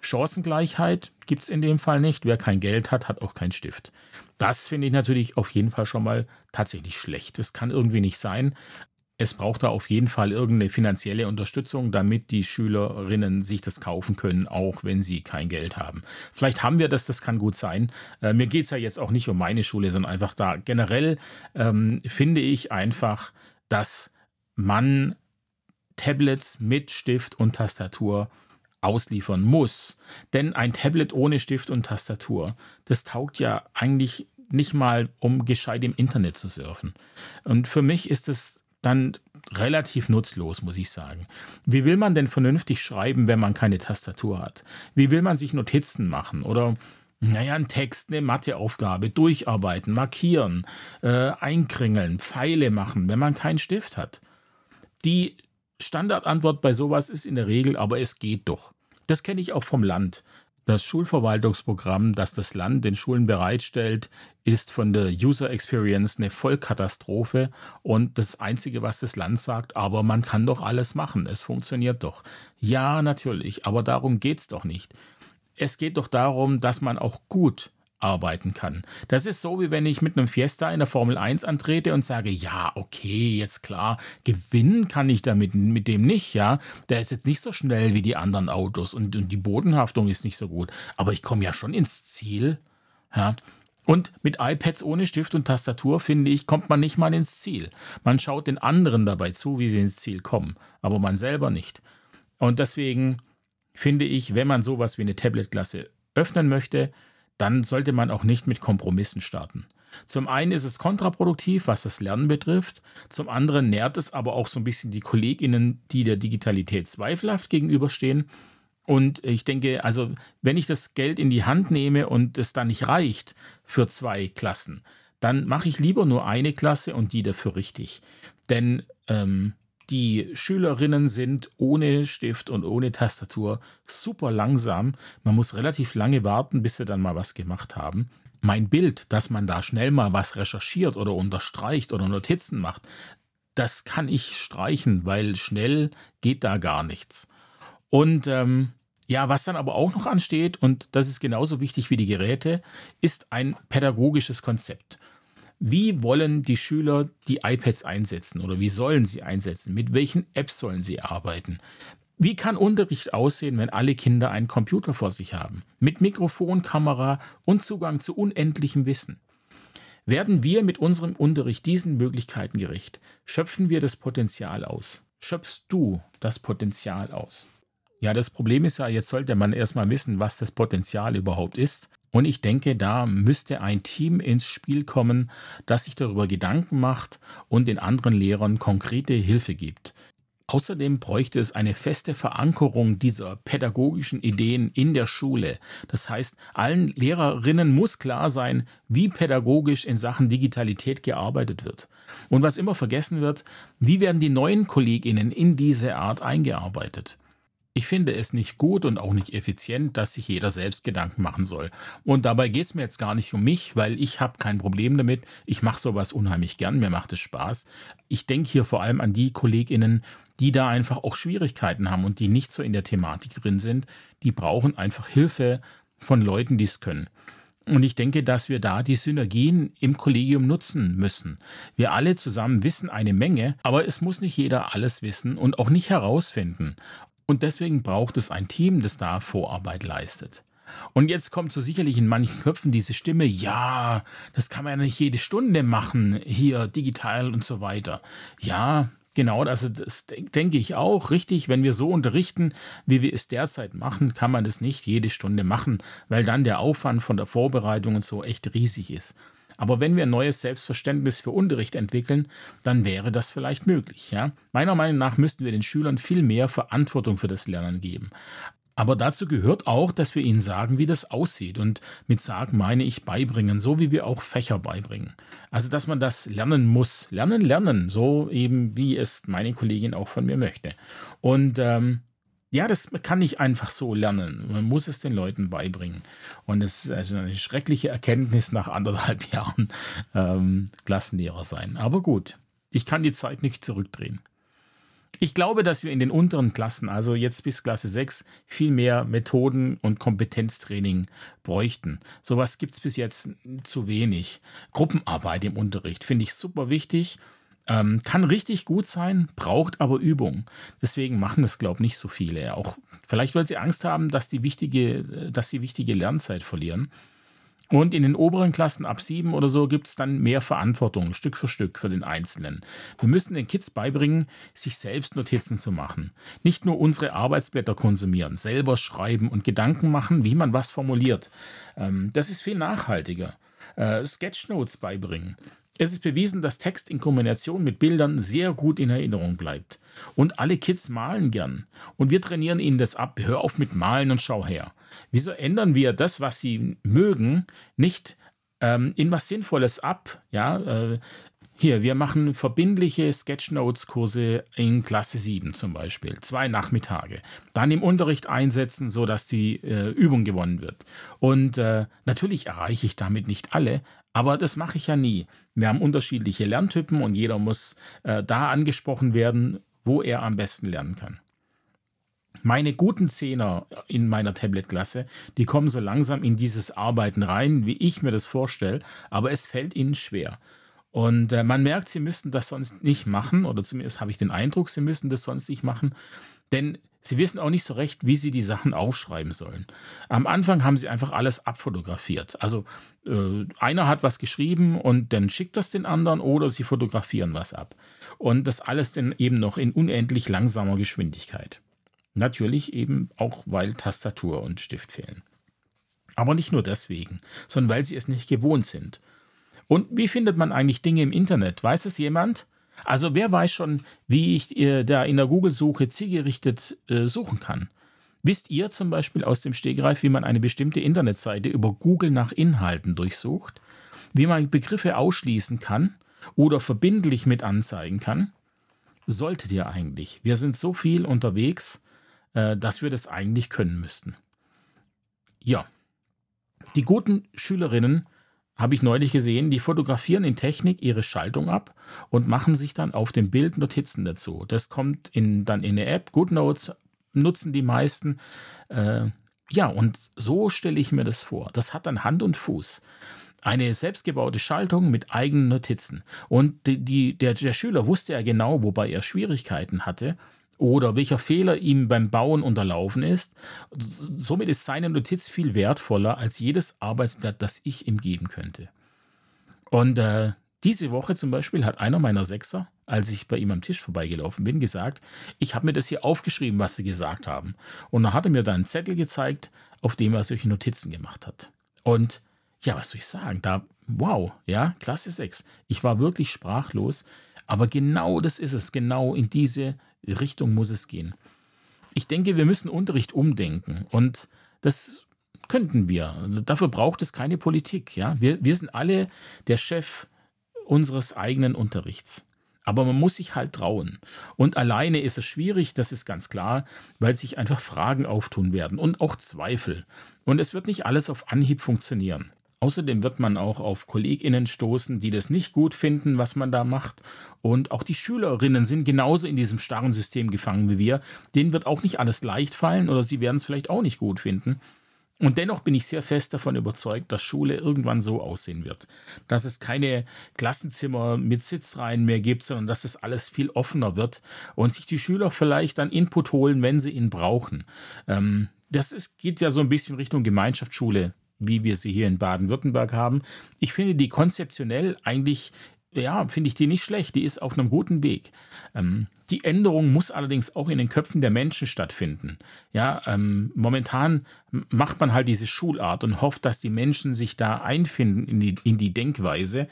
[0.00, 2.24] Chancengleichheit gibt es in dem Fall nicht.
[2.26, 3.92] Wer kein Geld hat, hat auch keinen Stift.
[4.38, 7.38] Das finde ich natürlich auf jeden Fall schon mal tatsächlich schlecht.
[7.38, 8.54] Das kann irgendwie nicht sein.
[9.16, 14.16] Es braucht da auf jeden Fall irgendeine finanzielle Unterstützung, damit die Schülerinnen sich das kaufen
[14.16, 16.02] können, auch wenn sie kein Geld haben.
[16.32, 17.92] Vielleicht haben wir das, das kann gut sein.
[18.20, 20.56] Äh, mir geht es ja jetzt auch nicht um meine Schule, sondern einfach da.
[20.56, 21.16] Generell
[21.54, 23.32] ähm, finde ich einfach,
[23.68, 24.10] dass
[24.56, 25.14] man
[25.94, 28.28] Tablets mit Stift und Tastatur
[28.84, 29.98] ausliefern muss.
[30.32, 35.84] Denn ein Tablet ohne Stift und Tastatur, das taugt ja eigentlich nicht mal, um gescheit
[35.84, 36.94] im Internet zu surfen.
[37.44, 39.16] Und für mich ist es dann
[39.52, 41.26] relativ nutzlos, muss ich sagen.
[41.64, 44.64] Wie will man denn vernünftig schreiben, wenn man keine Tastatur hat?
[44.94, 46.76] Wie will man sich Notizen machen oder
[47.20, 50.66] naja, ein Text, eine Matheaufgabe, durcharbeiten, markieren,
[51.02, 54.20] äh, einkringeln, Pfeile machen, wenn man keinen Stift hat?
[55.04, 55.36] Die
[55.80, 58.73] Standardantwort bei sowas ist in der Regel, aber es geht doch.
[59.06, 60.24] Das kenne ich auch vom Land.
[60.66, 64.08] Das Schulverwaltungsprogramm, das das Land den Schulen bereitstellt,
[64.44, 67.50] ist von der User Experience eine Vollkatastrophe
[67.82, 72.02] und das Einzige, was das Land sagt, aber man kann doch alles machen, es funktioniert
[72.02, 72.22] doch.
[72.60, 74.94] Ja, natürlich, aber darum geht es doch nicht.
[75.54, 77.70] Es geht doch darum, dass man auch gut
[78.04, 78.82] arbeiten kann.
[79.08, 82.04] Das ist so, wie wenn ich mit einem Fiesta in der Formel 1 antrete und
[82.04, 86.58] sage, ja, okay, jetzt klar, gewinnen kann ich damit mit dem nicht, ja.
[86.90, 90.24] Der ist jetzt nicht so schnell wie die anderen Autos und, und die Bodenhaftung ist
[90.24, 92.58] nicht so gut, aber ich komme ja schon ins Ziel,
[93.16, 93.34] ja.
[93.86, 97.70] Und mit iPads ohne Stift und Tastatur, finde ich, kommt man nicht mal ins Ziel.
[98.02, 101.82] Man schaut den anderen dabei zu, wie sie ins Ziel kommen, aber man selber nicht.
[102.38, 103.18] Und deswegen
[103.74, 106.92] finde ich, wenn man sowas wie eine Tablet-Klasse öffnen möchte,
[107.38, 109.66] dann sollte man auch nicht mit Kompromissen starten.
[110.06, 112.82] Zum einen ist es kontraproduktiv, was das Lernen betrifft.
[113.08, 117.50] Zum anderen nährt es aber auch so ein bisschen die KollegInnen, die der Digitalität zweifelhaft
[117.50, 118.28] gegenüberstehen.
[118.86, 120.10] Und ich denke, also
[120.42, 124.28] wenn ich das Geld in die Hand nehme und es dann nicht reicht für zwei
[124.28, 124.82] Klassen,
[125.20, 128.02] dann mache ich lieber nur eine Klasse und die dafür richtig.
[128.50, 129.54] Denn ähm,
[129.90, 134.94] die Schülerinnen sind ohne Stift und ohne Tastatur super langsam.
[135.22, 138.08] Man muss relativ lange warten, bis sie dann mal was gemacht haben.
[138.40, 142.86] Mein Bild, dass man da schnell mal was recherchiert oder unterstreicht oder Notizen macht,
[143.54, 147.28] das kann ich streichen, weil schnell geht da gar nichts.
[147.90, 148.72] Und ähm,
[149.06, 152.62] ja, was dann aber auch noch ansteht, und das ist genauso wichtig wie die Geräte,
[153.00, 154.98] ist ein pädagogisches Konzept.
[155.66, 159.72] Wie wollen die Schüler die iPads einsetzen oder wie sollen sie einsetzen?
[159.72, 161.58] Mit welchen Apps sollen sie arbeiten?
[162.18, 165.62] Wie kann Unterricht aussehen, wenn alle Kinder einen Computer vor sich haben?
[165.80, 169.20] Mit Mikrofon, Kamera und Zugang zu unendlichem Wissen.
[170.04, 173.00] Werden wir mit unserem Unterricht diesen Möglichkeiten gerecht?
[173.24, 175.02] Schöpfen wir das Potenzial aus?
[175.18, 177.48] Schöpfst du das Potenzial aus?
[178.00, 181.88] Ja, das Problem ist ja, jetzt sollte man erstmal wissen, was das Potenzial überhaupt ist.
[182.14, 185.32] Und ich denke, da müsste ein Team ins Spiel kommen,
[185.66, 189.94] das sich darüber Gedanken macht und den anderen Lehrern konkrete Hilfe gibt.
[190.46, 195.58] Außerdem bräuchte es eine feste Verankerung dieser pädagogischen Ideen in der Schule.
[195.88, 201.88] Das heißt, allen Lehrerinnen muss klar sein, wie pädagogisch in Sachen Digitalität gearbeitet wird.
[202.28, 203.42] Und was immer vergessen wird,
[203.80, 207.18] wie werden die neuen Kolleginnen in diese Art eingearbeitet.
[207.76, 211.44] Ich finde es nicht gut und auch nicht effizient, dass sich jeder selbst Gedanken machen
[211.44, 211.72] soll.
[212.04, 214.96] Und dabei geht es mir jetzt gar nicht um mich, weil ich habe kein Problem
[214.96, 215.24] damit.
[215.44, 217.66] Ich mache sowas unheimlich gern, mir macht es Spaß.
[218.06, 220.04] Ich denke hier vor allem an die Kolleginnen,
[220.38, 223.86] die da einfach auch Schwierigkeiten haben und die nicht so in der Thematik drin sind.
[224.22, 225.60] Die brauchen einfach Hilfe
[225.98, 227.08] von Leuten, die es können.
[227.66, 231.38] Und ich denke, dass wir da die Synergien im Kollegium nutzen müssen.
[231.76, 235.70] Wir alle zusammen wissen eine Menge, aber es muss nicht jeder alles wissen und auch
[235.70, 236.76] nicht herausfinden.
[237.26, 240.44] Und deswegen braucht es ein Team, das da Vorarbeit leistet.
[240.92, 244.84] Und jetzt kommt so sicherlich in manchen Köpfen diese Stimme, ja, das kann man ja
[244.84, 248.00] nicht jede Stunde machen, hier digital und so weiter.
[248.40, 251.10] Ja, genau, also das denke ich auch.
[251.10, 252.52] Richtig, wenn wir so unterrichten,
[252.86, 256.58] wie wir es derzeit machen, kann man das nicht jede Stunde machen, weil dann der
[256.58, 259.14] Aufwand von der Vorbereitung und so echt riesig ist.
[259.56, 262.28] Aber wenn wir ein neues Selbstverständnis für Unterricht entwickeln,
[262.62, 264.10] dann wäre das vielleicht möglich.
[264.10, 264.32] Ja?
[264.52, 268.10] Meiner Meinung nach müssten wir den Schülern viel mehr Verantwortung für das Lernen geben.
[268.76, 271.58] Aber dazu gehört auch, dass wir ihnen sagen, wie das aussieht.
[271.58, 275.14] Und mit sagen meine ich beibringen, so wie wir auch Fächer beibringen.
[275.50, 277.06] Also, dass man das lernen muss.
[277.10, 280.74] Lernen, lernen, so eben wie es meine Kollegin auch von mir möchte.
[281.20, 282.00] Und ähm,
[282.54, 284.46] ja, das kann ich einfach so lernen.
[284.48, 286.04] Man muss es den Leuten beibringen.
[286.46, 289.66] Und es ist also eine schreckliche Erkenntnis nach anderthalb Jahren
[290.14, 291.76] ähm, Klassenlehrer sein.
[291.76, 292.38] Aber gut,
[292.70, 294.20] ich kann die Zeit nicht zurückdrehen.
[295.18, 299.04] Ich glaube, dass wir in den unteren Klassen, also jetzt bis Klasse 6, viel mehr
[299.04, 301.08] Methoden und Kompetenztraining
[301.42, 301.98] bräuchten.
[302.22, 303.30] Sowas gibt es bis jetzt
[303.64, 304.40] zu wenig.
[304.70, 307.18] Gruppenarbeit im Unterricht finde ich super wichtig
[307.66, 310.44] ähm, kann richtig gut sein, braucht aber Übung.
[310.82, 312.56] Deswegen machen das, glaube ich, nicht so viele.
[312.56, 316.90] Auch vielleicht, weil sie Angst haben, dass, die wichtige, dass sie wichtige Lernzeit verlieren.
[317.70, 321.36] Und in den oberen Klassen ab sieben oder so gibt es dann mehr Verantwortung, Stück
[321.36, 322.60] für Stück für den Einzelnen.
[322.98, 326.12] Wir müssen den Kids beibringen, sich selbst Notizen zu machen.
[326.42, 331.30] Nicht nur unsere Arbeitsblätter konsumieren, selber schreiben und Gedanken machen, wie man was formuliert.
[331.76, 333.34] Ähm, das ist viel nachhaltiger.
[333.76, 335.36] Äh, Sketchnotes beibringen.
[335.76, 339.80] Es ist bewiesen, dass Text in Kombination mit Bildern sehr gut in Erinnerung bleibt.
[340.14, 341.66] Und alle Kids malen gern.
[341.96, 343.18] Und wir trainieren ihnen das ab.
[343.20, 344.72] Hör auf mit Malen und schau her.
[345.10, 348.16] Wieso ändern wir das, was sie mögen, nicht
[348.60, 350.22] ähm, in was Sinnvolles ab?
[350.30, 350.98] Ja, äh,
[351.56, 357.22] hier, wir machen verbindliche Sketchnotes-Kurse in Klasse 7 zum Beispiel, zwei Nachmittage.
[357.52, 360.84] Dann im Unterricht einsetzen, sodass die äh, Übung gewonnen wird.
[361.20, 363.82] Und äh, natürlich erreiche ich damit nicht alle,
[364.14, 365.26] aber das mache ich ja nie.
[365.54, 370.68] Wir haben unterschiedliche Lerntypen und jeder muss äh, da angesprochen werden, wo er am besten
[370.68, 371.20] lernen kann.
[372.42, 377.76] Meine guten Zehner in meiner Tablet-Klasse, die kommen so langsam in dieses Arbeiten rein, wie
[377.76, 380.38] ich mir das vorstelle, aber es fällt ihnen schwer.
[380.90, 384.30] Und äh, man merkt, sie müssten das sonst nicht machen, oder zumindest habe ich den
[384.30, 385.94] Eindruck, sie müssten das sonst nicht machen,
[386.52, 389.66] denn Sie wissen auch nicht so recht, wie sie die Sachen aufschreiben sollen.
[390.08, 392.40] Am Anfang haben sie einfach alles abfotografiert.
[392.40, 392.64] Also
[393.04, 397.52] äh, einer hat was geschrieben und dann schickt das den anderen oder sie fotografieren was
[397.52, 397.74] ab.
[398.16, 401.60] Und das alles dann eben noch in unendlich langsamer Geschwindigkeit.
[402.14, 405.22] Natürlich eben auch, weil Tastatur und Stift fehlen.
[406.16, 409.00] Aber nicht nur deswegen, sondern weil sie es nicht gewohnt sind.
[409.66, 411.62] Und wie findet man eigentlich Dinge im Internet?
[411.62, 412.46] Weiß es jemand?
[412.84, 417.68] Also wer weiß schon, wie ich äh, da in der Google-Suche zielgerichtet äh, suchen kann?
[418.22, 422.32] Wisst ihr zum Beispiel aus dem Stegreif, wie man eine bestimmte Internetseite über Google nach
[422.32, 423.60] Inhalten durchsucht?
[424.14, 425.96] Wie man Begriffe ausschließen kann
[426.34, 428.32] oder verbindlich mit anzeigen kann?
[429.06, 430.20] Solltet ihr eigentlich.
[430.22, 431.82] Wir sind so viel unterwegs,
[432.32, 434.16] äh, dass wir das eigentlich können müssten.
[435.42, 435.66] Ja,
[436.74, 438.06] die guten Schülerinnen
[438.56, 441.74] habe ich neulich gesehen, die fotografieren in Technik ihre Schaltung ab
[442.10, 444.44] und machen sich dann auf dem Bild Notizen dazu.
[444.46, 446.72] Das kommt in, dann in eine App, GoodNotes
[447.12, 448.18] nutzen die meisten.
[448.68, 449.06] Äh,
[449.50, 451.50] ja, und so stelle ich mir das vor.
[451.52, 452.80] Das hat dann Hand und Fuß.
[453.42, 456.02] Eine selbstgebaute Schaltung mit eigenen Notizen.
[456.28, 460.16] Und die, die, der, der Schüler wusste ja genau, wobei er Schwierigkeiten hatte
[460.58, 463.34] oder welcher Fehler ihm beim Bauen unterlaufen ist.
[463.70, 468.68] Somit ist seine Notiz viel wertvoller als jedes Arbeitsblatt, das ich ihm geben könnte.
[469.70, 473.60] Und äh, diese Woche zum Beispiel hat einer meiner Sechser, als ich bei ihm am
[473.60, 475.02] Tisch vorbeigelaufen bin, gesagt,
[475.38, 477.54] ich habe mir das hier aufgeschrieben, was sie gesagt haben.
[477.90, 479.50] Und dann hat er mir da einen Zettel gezeigt,
[479.82, 481.50] auf dem er solche Notizen gemacht hat.
[481.82, 482.22] Und
[482.62, 483.42] ja, was soll ich sagen?
[483.42, 485.44] Da, wow, ja, Klasse 6.
[485.68, 487.04] Ich war wirklich sprachlos.
[487.46, 489.74] Aber genau das ist es, genau in diese
[490.12, 491.14] Richtung muss es gehen.
[491.94, 494.28] Ich denke, wir müssen Unterricht umdenken und
[494.60, 495.06] das
[495.48, 496.42] könnten wir.
[496.44, 497.96] Dafür braucht es keine Politik.
[497.96, 498.16] Ja?
[498.20, 499.08] Wir, wir sind alle
[499.46, 500.06] der Chef
[500.66, 502.26] unseres eigenen Unterrichts.
[502.64, 503.98] Aber man muss sich halt trauen.
[504.36, 506.64] Und alleine ist es schwierig, das ist ganz klar,
[506.98, 509.84] weil sich einfach Fragen auftun werden und auch Zweifel.
[510.24, 512.32] Und es wird nicht alles auf Anhieb funktionieren.
[512.64, 516.64] Außerdem wird man auch auf KollegInnen stoßen, die das nicht gut finden, was man da
[516.64, 517.02] macht.
[517.42, 521.02] Und auch die Schülerinnen sind genauso in diesem starren System gefangen wie wir.
[521.34, 524.18] Denen wird auch nicht alles leicht fallen oder sie werden es vielleicht auch nicht gut
[524.18, 524.62] finden.
[525.18, 528.88] Und dennoch bin ich sehr fest davon überzeugt, dass Schule irgendwann so aussehen wird.
[529.28, 534.22] Dass es keine Klassenzimmer mit Sitzreihen mehr gibt, sondern dass es alles viel offener wird
[534.54, 537.64] und sich die Schüler vielleicht dann Input holen, wenn sie ihn brauchen.
[538.08, 541.12] Ähm, das ist, geht ja so ein bisschen Richtung Gemeinschaftsschule
[541.48, 543.22] wie wir sie hier in Baden-Württemberg haben.
[543.60, 545.52] Ich finde die konzeptionell eigentlich
[546.02, 547.14] ja, finde ich die nicht schlecht.
[547.14, 548.32] Die ist auf einem guten Weg.
[548.74, 552.38] Ähm, die Änderung muss allerdings auch in den Köpfen der Menschen stattfinden.
[552.72, 554.26] Ja, ähm, momentan
[554.70, 558.56] macht man halt diese Schulart und hofft, dass die Menschen sich da einfinden in die,
[558.64, 559.68] in die Denkweise.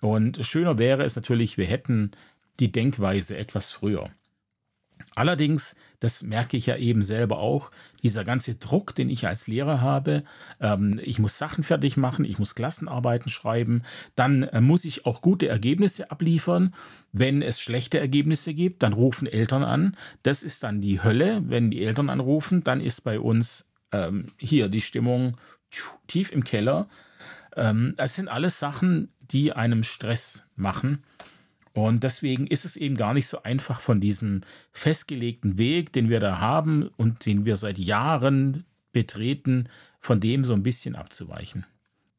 [0.00, 2.12] Und schöner wäre es natürlich, wir hätten
[2.58, 4.10] die Denkweise etwas früher.
[5.16, 7.70] Allerdings, das merke ich ja eben selber auch,
[8.02, 10.24] dieser ganze Druck, den ich als Lehrer habe,
[10.60, 13.82] ähm, ich muss Sachen fertig machen, ich muss Klassenarbeiten schreiben,
[14.14, 16.74] dann äh, muss ich auch gute Ergebnisse abliefern.
[17.12, 19.96] Wenn es schlechte Ergebnisse gibt, dann rufen Eltern an.
[20.22, 21.42] Das ist dann die Hölle.
[21.46, 25.38] Wenn die Eltern anrufen, dann ist bei uns ähm, hier die Stimmung
[26.08, 26.88] tief im Keller.
[27.56, 31.02] Ähm, das sind alles Sachen, die einem Stress machen.
[31.76, 34.40] Und deswegen ist es eben gar nicht so einfach von diesem
[34.72, 39.68] festgelegten Weg, den wir da haben und den wir seit Jahren betreten,
[40.00, 41.66] von dem so ein bisschen abzuweichen.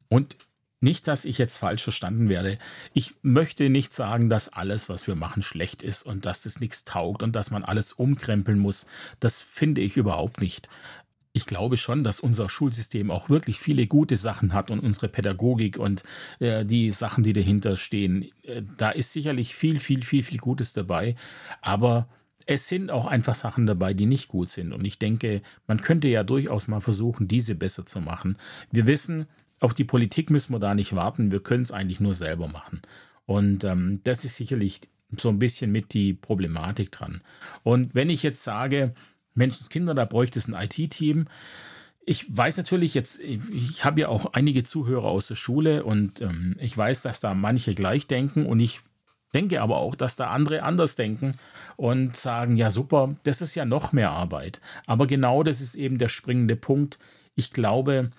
[0.10, 0.38] Und
[0.80, 2.60] nicht, dass ich jetzt falsch verstanden werde.
[2.94, 6.86] Ich möchte nicht sagen, dass alles, was wir machen, schlecht ist und dass es nichts
[6.86, 8.86] taugt und dass man alles umkrempeln muss.
[9.20, 10.70] Das finde ich überhaupt nicht
[11.38, 15.78] ich glaube schon, dass unser Schulsystem auch wirklich viele gute Sachen hat und unsere Pädagogik
[15.78, 16.04] und
[16.40, 18.30] äh, die Sachen, die dahinter stehen.
[18.42, 21.16] Äh, da ist sicherlich viel, viel, viel, viel Gutes dabei.
[21.62, 22.10] Aber
[22.48, 24.74] es sind auch einfach Sachen dabei, die nicht gut sind.
[24.74, 28.38] Und ich denke, man könnte ja durchaus mal versuchen, diese besser zu machen.
[28.72, 29.28] Wir wissen,
[29.60, 31.32] auf die Politik müssen wir da nicht warten.
[31.32, 32.82] Wir können es eigentlich nur selber machen.
[33.26, 34.82] Und ähm, das ist sicherlich
[35.18, 37.22] so ein bisschen mit die Problematik dran.
[37.64, 38.94] Und wenn ich jetzt sage,
[39.38, 41.28] Menschenskinder, da bräuchte es ein IT-Team.
[42.06, 46.56] Ich weiß natürlich jetzt, ich habe ja auch einige Zuhörer aus der Schule und ähm,
[46.60, 48.82] ich weiß, dass da manche gleich denken und ich
[49.34, 51.36] denke aber auch, dass da andere anders denken
[51.76, 54.62] und sagen, ja super, das ist ja noch mehr Arbeit.
[54.86, 56.98] Aber genau das ist eben der springende Punkt.
[57.36, 58.12] Ich glaube,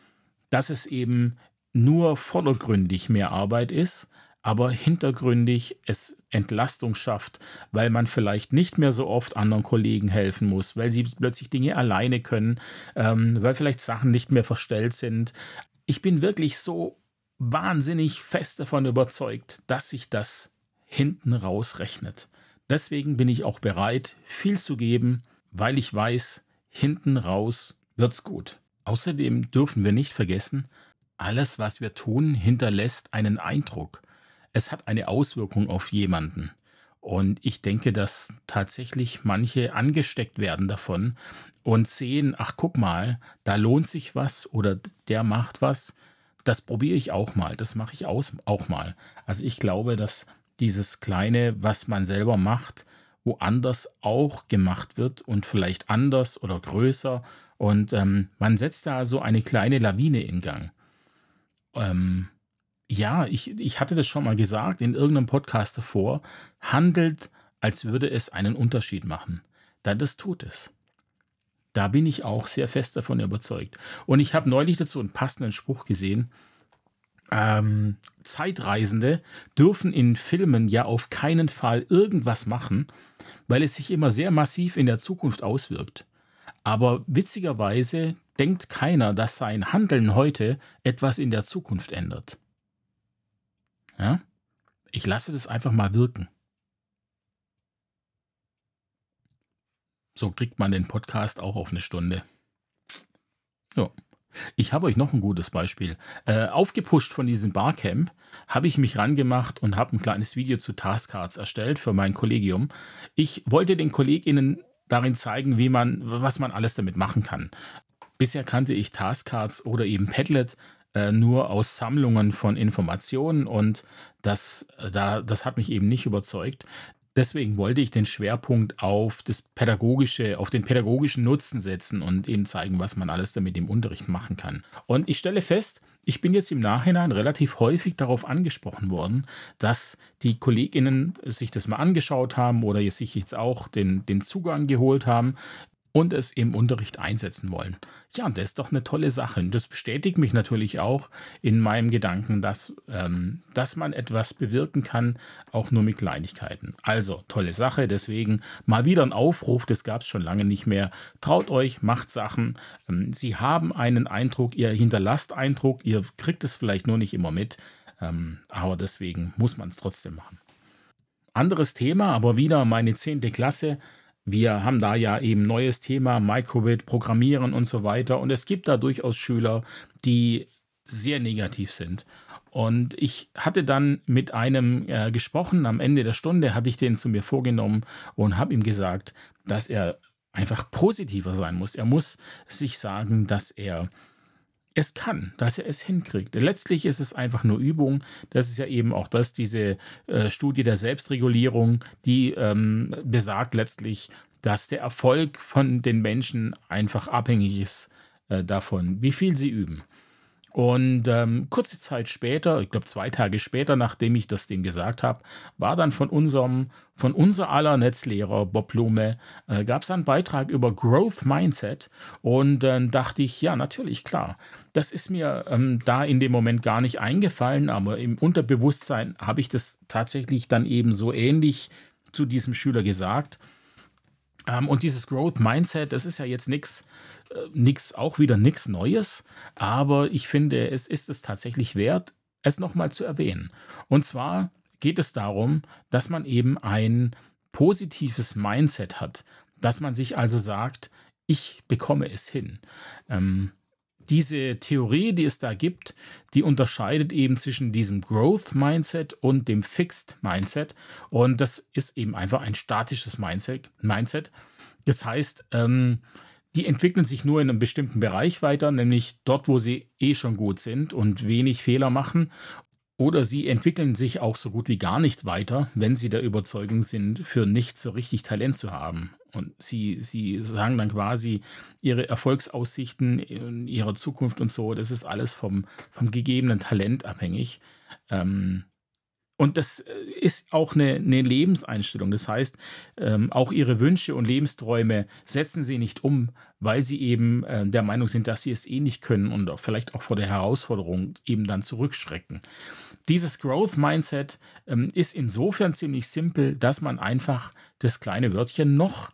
[0.50, 1.38] dass es eben
[1.72, 4.07] nur vordergründig mehr Arbeit ist,
[4.42, 7.38] aber hintergründig es Entlastung schafft,
[7.72, 11.76] weil man vielleicht nicht mehr so oft anderen Kollegen helfen muss, weil sie plötzlich Dinge
[11.76, 12.60] alleine können,
[12.94, 15.32] ähm, weil vielleicht Sachen nicht mehr verstellt sind.
[15.86, 16.98] Ich bin wirklich so
[17.38, 20.50] wahnsinnig fest davon überzeugt, dass sich das
[20.84, 22.28] hinten raus rechnet.
[22.68, 28.60] Deswegen bin ich auch bereit, viel zu geben, weil ich weiß, hinten raus wird's gut.
[28.84, 30.68] Außerdem dürfen wir nicht vergessen,
[31.16, 34.02] alles, was wir tun, hinterlässt einen Eindruck.
[34.58, 36.50] Es hat eine Auswirkung auf jemanden.
[37.00, 41.14] Und ich denke, dass tatsächlich manche angesteckt werden davon
[41.62, 45.94] und sehen, ach guck mal, da lohnt sich was oder der macht was.
[46.42, 48.96] Das probiere ich auch mal, das mache ich auch mal.
[49.26, 50.26] Also ich glaube, dass
[50.58, 52.84] dieses Kleine, was man selber macht,
[53.22, 57.22] woanders auch gemacht wird und vielleicht anders oder größer.
[57.58, 60.72] Und ähm, man setzt da so eine kleine Lawine in Gang.
[61.74, 62.28] Ähm,
[62.90, 66.22] ja, ich, ich hatte das schon mal gesagt in irgendeinem Podcast davor,
[66.60, 69.42] handelt, als würde es einen Unterschied machen.
[69.82, 70.72] Da das tut es.
[71.74, 73.76] Da bin ich auch sehr fest davon überzeugt.
[74.06, 76.30] Und ich habe neulich dazu einen passenden Spruch gesehen.
[77.30, 79.22] Ähm, Zeitreisende
[79.56, 82.86] dürfen in Filmen ja auf keinen Fall irgendwas machen,
[83.48, 86.06] weil es sich immer sehr massiv in der Zukunft auswirkt.
[86.64, 92.38] Aber witzigerweise denkt keiner, dass sein Handeln heute etwas in der Zukunft ändert.
[93.98, 94.20] Ja?
[94.90, 96.28] Ich lasse das einfach mal wirken.
[100.16, 102.24] So kriegt man den Podcast auch auf eine Stunde.
[103.76, 103.90] Ja.
[104.56, 105.96] Ich habe euch noch ein gutes Beispiel.
[106.26, 108.12] Äh, aufgepusht von diesem Barcamp
[108.46, 112.68] habe ich mich rangemacht und habe ein kleines Video zu Taskcards erstellt für mein Kollegium.
[113.14, 117.50] Ich wollte den KollegInnen darin zeigen, wie man, was man alles damit machen kann.
[118.18, 120.56] Bisher kannte ich Taskcards oder eben Padlet
[120.98, 123.84] äh, nur aus Sammlungen von Informationen und
[124.22, 126.64] das, äh, da, das hat mich eben nicht überzeugt.
[127.16, 132.44] Deswegen wollte ich den Schwerpunkt auf das pädagogische, auf den pädagogischen Nutzen setzen und eben
[132.44, 134.64] zeigen, was man alles damit im Unterricht machen kann.
[134.86, 139.26] Und ich stelle fest, ich bin jetzt im Nachhinein relativ häufig darauf angesprochen worden,
[139.58, 144.68] dass die KollegInnen sich das mal angeschaut haben oder sich jetzt auch den, den Zugang
[144.68, 145.34] geholt haben
[145.92, 147.76] und es im Unterricht einsetzen wollen.
[148.14, 149.40] Ja, das ist doch eine tolle Sache.
[149.40, 151.10] Und das bestätigt mich natürlich auch
[151.42, 155.18] in meinem Gedanken, dass, ähm, dass man etwas bewirken kann,
[155.52, 156.74] auch nur mit Kleinigkeiten.
[156.82, 157.88] Also, tolle Sache.
[157.88, 160.90] Deswegen mal wieder ein Aufruf, das gab es schon lange nicht mehr.
[161.20, 162.58] Traut euch, macht Sachen.
[162.88, 167.30] Ähm, Sie haben einen Eindruck, ihr hinterlasst Eindruck, ihr kriegt es vielleicht nur nicht immer
[167.30, 167.56] mit.
[168.00, 170.38] Ähm, aber deswegen muss man es trotzdem machen.
[171.34, 173.20] Anderes Thema, aber wieder meine 10.
[173.32, 173.78] Klasse.
[174.30, 178.20] Wir haben da ja eben neues Thema, Microbit, Programmieren und so weiter.
[178.20, 179.62] Und es gibt da durchaus Schüler,
[180.04, 180.46] die
[180.84, 182.04] sehr negativ sind.
[182.50, 186.96] Und ich hatte dann mit einem äh, gesprochen, am Ende der Stunde hatte ich den
[186.96, 187.82] zu mir vorgenommen
[188.16, 189.14] und habe ihm gesagt,
[189.46, 189.98] dass er
[190.32, 191.74] einfach positiver sein muss.
[191.74, 193.88] Er muss sich sagen, dass er
[194.74, 196.34] es kann, dass er es hinkriegt.
[196.34, 198.04] Letztlich ist es einfach nur Übung.
[198.30, 199.76] Das ist ja eben auch das, diese
[200.06, 204.10] äh, Studie der Selbstregulierung, die ähm, besagt letztlich,
[204.42, 207.88] dass der Erfolg von den Menschen einfach abhängig ist
[208.28, 209.82] äh, davon, wie viel sie üben.
[210.58, 215.04] Und ähm, kurze Zeit später, ich glaube zwei Tage später, nachdem ich das dem gesagt
[215.04, 215.22] habe,
[215.56, 220.50] war dann von unserem, von unser aller Netzlehrer Bob Blume, äh, gab es einen Beitrag
[220.50, 221.90] über Growth Mindset.
[222.22, 224.36] Und dann äh, dachte ich, ja, natürlich, klar.
[224.72, 229.40] Das ist mir ähm, da in dem Moment gar nicht eingefallen, aber im Unterbewusstsein habe
[229.40, 231.70] ich das tatsächlich dann eben so ähnlich
[232.10, 233.38] zu diesem Schüler gesagt.
[234.48, 236.84] Ähm, und dieses Growth Mindset, das ist ja jetzt nichts
[237.52, 242.90] nix, auch wieder nichts Neues, aber ich finde, es ist es tatsächlich wert, es nochmal
[242.90, 243.50] zu erwähnen.
[243.88, 247.12] Und zwar geht es darum, dass man eben ein
[247.52, 249.24] positives Mindset hat,
[249.56, 250.90] dass man sich also sagt,
[251.26, 252.58] ich bekomme es hin.
[253.08, 253.52] Ähm,
[254.08, 255.94] diese Theorie, die es da gibt,
[256.32, 260.74] die unterscheidet eben zwischen diesem Growth Mindset und dem Fixed Mindset.
[261.10, 263.70] Und das ist eben einfach ein statisches Mindset.
[263.82, 264.30] Mindset.
[264.86, 265.98] Das heißt, ähm,
[266.58, 270.36] die entwickeln sich nur in einem bestimmten Bereich weiter, nämlich dort, wo sie eh schon
[270.36, 272.32] gut sind und wenig Fehler machen.
[272.96, 276.82] Oder sie entwickeln sich auch so gut wie gar nicht weiter, wenn sie der Überzeugung
[276.82, 279.12] sind, für nicht so richtig Talent zu haben.
[279.32, 281.42] Und sie, sie sagen dann quasi,
[281.80, 287.60] ihre Erfolgsaussichten in ihrer Zukunft und so, das ist alles vom, vom gegebenen Talent abhängig.
[288.10, 288.64] Ähm,
[289.38, 292.10] und das äh, ist auch eine, eine Lebenseinstellung.
[292.10, 292.58] Das heißt,
[292.98, 297.82] ähm, auch ihre Wünsche und Lebensträume setzen sie nicht um, weil sie eben äh, der
[297.82, 301.14] Meinung sind, dass sie es eh nicht können und auch vielleicht auch vor der Herausforderung
[301.24, 302.40] eben dann zurückschrecken.
[303.08, 309.12] Dieses Growth Mindset ähm, ist insofern ziemlich simpel, dass man einfach das kleine Wörtchen noch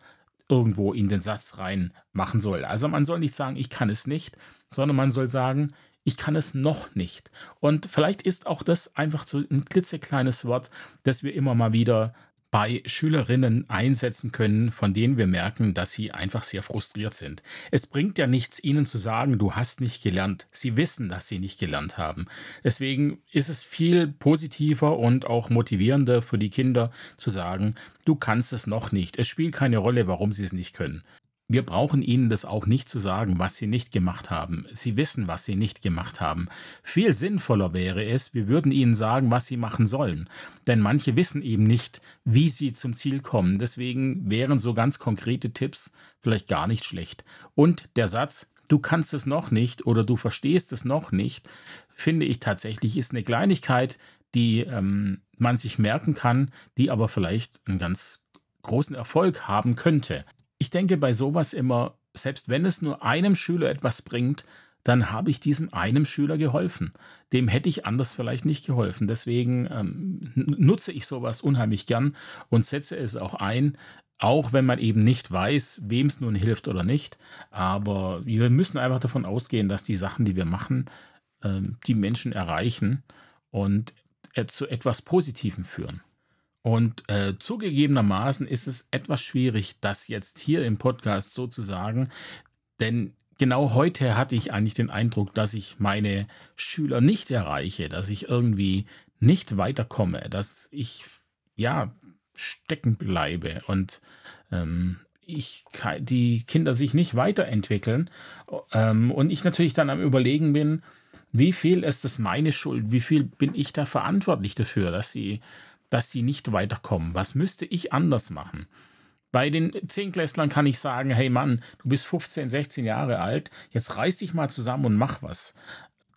[0.49, 2.65] irgendwo in den Satz rein machen soll.
[2.65, 4.37] Also man soll nicht sagen, ich kann es nicht,
[4.71, 7.31] sondern man soll sagen, ich kann es noch nicht.
[7.61, 10.71] Und vielleicht ist auch das einfach so ein klitzekleines Wort,
[11.03, 12.15] das wir immer mal wieder
[12.55, 17.43] bei Schülerinnen einsetzen können, von denen wir merken, dass sie einfach sehr frustriert sind.
[17.73, 20.47] Es bringt ja nichts, ihnen zu sagen, du hast nicht gelernt.
[20.53, 22.27] Sie wissen, dass sie nicht gelernt haben.
[22.63, 27.75] Deswegen ist es viel positiver und auch motivierender für die Kinder zu sagen,
[28.05, 29.19] du kannst es noch nicht.
[29.19, 31.03] Es spielt keine Rolle, warum sie es nicht können.
[31.47, 34.67] Wir brauchen ihnen das auch nicht zu sagen, was sie nicht gemacht haben.
[34.73, 36.49] Sie wissen, was sie nicht gemacht haben.
[36.83, 40.31] Viel sinnvoller wäre es, wir würden ihnen sagen, was sie machen sollen.
[40.67, 43.59] Denn manche wissen eben nicht, wie sie zum Ziel kommen.
[43.59, 47.25] Deswegen wären so ganz konkrete Tipps vielleicht gar nicht schlecht.
[47.55, 51.47] Und der Satz, du kannst es noch nicht oder du verstehst es noch nicht,
[51.95, 53.99] finde ich tatsächlich ist eine Kleinigkeit,
[54.35, 58.23] die ähm, man sich merken kann, die aber vielleicht einen ganz
[58.63, 60.25] großen Erfolg haben könnte.
[60.65, 64.47] Ich denke bei sowas immer, selbst wenn es nur einem Schüler etwas bringt,
[64.83, 66.95] dann habe ich diesem einem Schüler geholfen.
[67.35, 69.07] Dem hätte ich anders vielleicht nicht geholfen.
[69.07, 72.17] Deswegen ähm, nutze ich sowas unheimlich gern
[72.49, 73.77] und setze es auch ein,
[74.17, 77.19] auch wenn man eben nicht weiß, wem es nun hilft oder nicht.
[77.51, 80.87] Aber wir müssen einfach davon ausgehen, dass die Sachen, die wir machen,
[81.43, 83.03] äh, die Menschen erreichen
[83.51, 83.93] und
[84.47, 86.01] zu etwas Positivem führen.
[86.65, 92.09] Und äh, zugegebenermaßen ist es etwas schwierig, das jetzt hier im Podcast so zu sagen,
[92.81, 98.09] denn genau heute hatte ich eigentlich den Eindruck, dass ich meine Schüler nicht erreiche, dass
[98.09, 98.87] ich irgendwie
[99.21, 101.05] nicht weiterkomme, dass ich
[101.55, 101.95] ja
[102.35, 103.61] stecken bleibe.
[103.67, 104.01] Und
[104.51, 105.67] ähm, ich,
[106.01, 108.09] die Kinder sich nicht weiterentwickeln
[108.73, 110.83] ähm, und ich natürlich dann am Überlegen bin,
[111.31, 115.41] wie viel ist das meine Schuld, wie viel bin ich da verantwortlich dafür, dass sie
[115.91, 117.15] dass sie nicht weiterkommen?
[117.15, 118.67] Was müsste ich anders machen?
[119.35, 123.97] Bei den Zehnklässlern kann ich sagen, hey Mann, du bist 15, 16 Jahre alt, jetzt
[123.97, 125.55] reiß dich mal zusammen und mach was.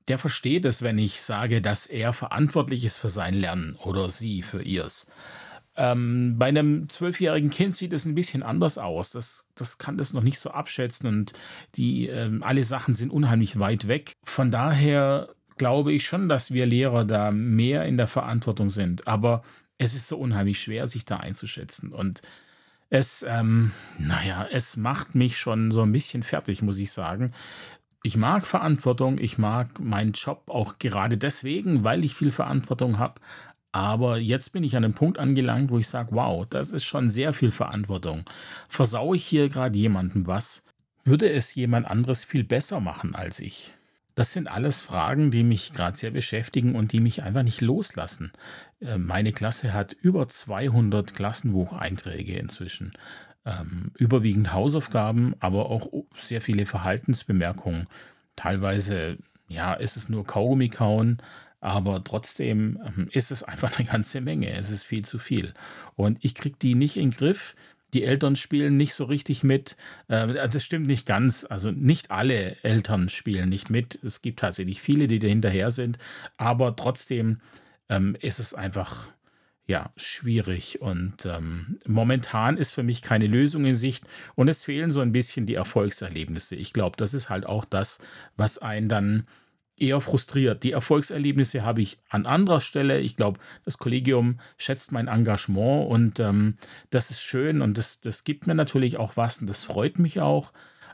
[0.08, 4.44] Der versteht es, wenn ich sage, dass er verantwortlich ist für sein Lernen oder sie
[4.44, 5.08] für ihrs.
[5.76, 9.12] Ähm, bei einem zwölfjährigen Kind sieht es ein bisschen anders aus.
[9.12, 11.34] Das, das kann das noch nicht so abschätzen und
[11.76, 14.14] die, ähm, alle Sachen sind unheimlich weit weg.
[14.24, 19.08] Von daher glaube ich schon, dass wir Lehrer da mehr in der Verantwortung sind.
[19.08, 19.44] Aber
[19.78, 21.92] es ist so unheimlich schwer, sich da einzuschätzen.
[21.92, 22.22] Und
[22.90, 27.32] es, ähm, naja, es macht mich schon so ein bisschen fertig, muss ich sagen.
[28.04, 33.16] Ich mag Verantwortung, ich mag meinen Job auch gerade deswegen, weil ich viel Verantwortung habe.
[33.74, 37.10] Aber jetzt bin ich an einem Punkt angelangt, wo ich sage, wow, das ist schon
[37.10, 38.24] sehr viel Verantwortung.
[38.70, 40.64] Versaue ich hier gerade jemandem was?
[41.04, 43.77] Würde es jemand anderes viel besser machen als ich?
[44.18, 48.32] Das sind alles Fragen, die mich gerade sehr beschäftigen und die mich einfach nicht loslassen.
[48.82, 52.94] Äh, meine Klasse hat über 200 Klassenbucheinträge inzwischen.
[53.46, 57.86] Ähm, überwiegend Hausaufgaben, aber auch sehr viele Verhaltensbemerkungen.
[58.36, 61.22] Teilweise, ja, ist es nur Kaugummi kauen,
[61.60, 64.52] aber trotzdem ähm, ist es einfach eine ganze Menge.
[64.52, 65.54] Es ist viel zu viel.
[65.96, 67.56] Und ich kriege die nicht in den Griff
[67.94, 69.76] die Eltern spielen nicht so richtig mit.
[70.10, 71.46] Ähm, das stimmt nicht ganz.
[71.50, 74.00] Also nicht alle Eltern spielen nicht mit.
[74.04, 75.98] Es gibt tatsächlich viele, die da hinterher sind.
[76.38, 77.38] Aber trotzdem
[77.90, 79.12] ähm, ist es einfach
[79.68, 80.82] ja, schwierig.
[80.82, 85.12] Und ähm, momentan ist für mich keine Lösung in Sicht und es fehlen so ein
[85.12, 86.56] bisschen die Erfolgserlebnisse.
[86.56, 88.00] Ich glaube, das ist halt auch das,
[88.38, 89.28] was einen dann
[89.78, 90.64] eher frustriert.
[90.64, 93.00] Die Erfolgserlebnisse habe ich an anderer Stelle.
[93.00, 96.56] Ich glaube, das Kollegium schätzt mein Engagement und ähm,
[96.90, 100.20] das ist schön und das, das gibt mir natürlich auch was und das freut mich
[100.20, 100.54] auch.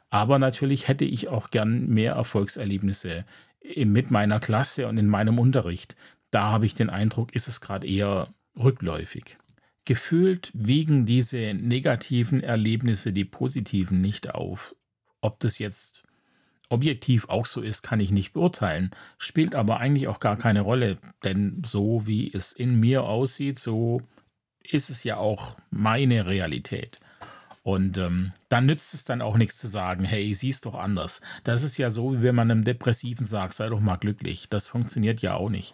[0.10, 3.26] Aber natürlich hätte ich auch gern mehr Erfolgserlebnisse
[3.78, 5.96] mit meiner Klasse und in meinem Unterricht.
[6.30, 9.38] Da habe ich den Eindruck, ist es gerade eher rückläufig.
[9.86, 14.76] Gefühlt wiegen diese negativen Erlebnisse die positiven nicht auf.
[15.22, 16.04] Ob das jetzt
[16.74, 18.92] objektiv auch so ist, kann ich nicht beurteilen.
[19.18, 24.02] Spielt aber eigentlich auch gar keine Rolle, denn so wie es in mir aussieht, so
[24.64, 27.00] ist es ja auch meine Realität.
[27.62, 31.22] Und ähm, dann nützt es dann auch nichts zu sagen, hey, siehst doch anders.
[31.46, 34.50] Das ist ja so, wie wenn man einem Depressiven sagt, sei doch mal glücklich.
[34.50, 35.74] Das funktioniert ja auch nicht.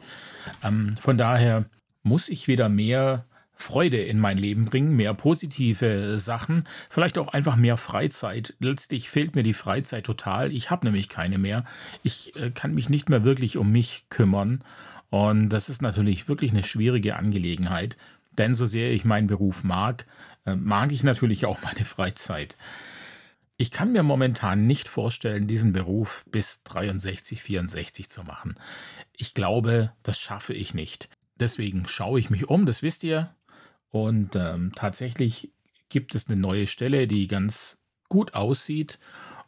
[0.64, 1.66] Ähm, von daher
[2.04, 3.26] muss ich wieder mehr
[3.62, 8.55] Freude in mein Leben bringen, mehr positive Sachen, vielleicht auch einfach mehr Freizeit.
[8.60, 10.53] Letztlich fehlt mir die Freizeit total.
[10.53, 11.66] Ich habe nämlich keine mehr.
[12.01, 14.64] Ich äh, kann mich nicht mehr wirklich um mich kümmern.
[15.10, 17.97] Und das ist natürlich wirklich eine schwierige Angelegenheit.
[18.38, 20.05] Denn so sehr ich meinen Beruf mag,
[20.45, 22.57] äh, mag ich natürlich auch meine Freizeit.
[23.57, 28.55] Ich kann mir momentan nicht vorstellen, diesen Beruf bis 63, 64 zu machen.
[29.18, 31.10] Ich glaube, das schaffe ich nicht.
[31.36, 33.36] Deswegen schaue ich mich um, das wisst ihr.
[33.92, 35.52] Und ähm, tatsächlich
[35.90, 37.78] gibt es eine neue Stelle, die ganz
[38.08, 39.00] gut aussieht.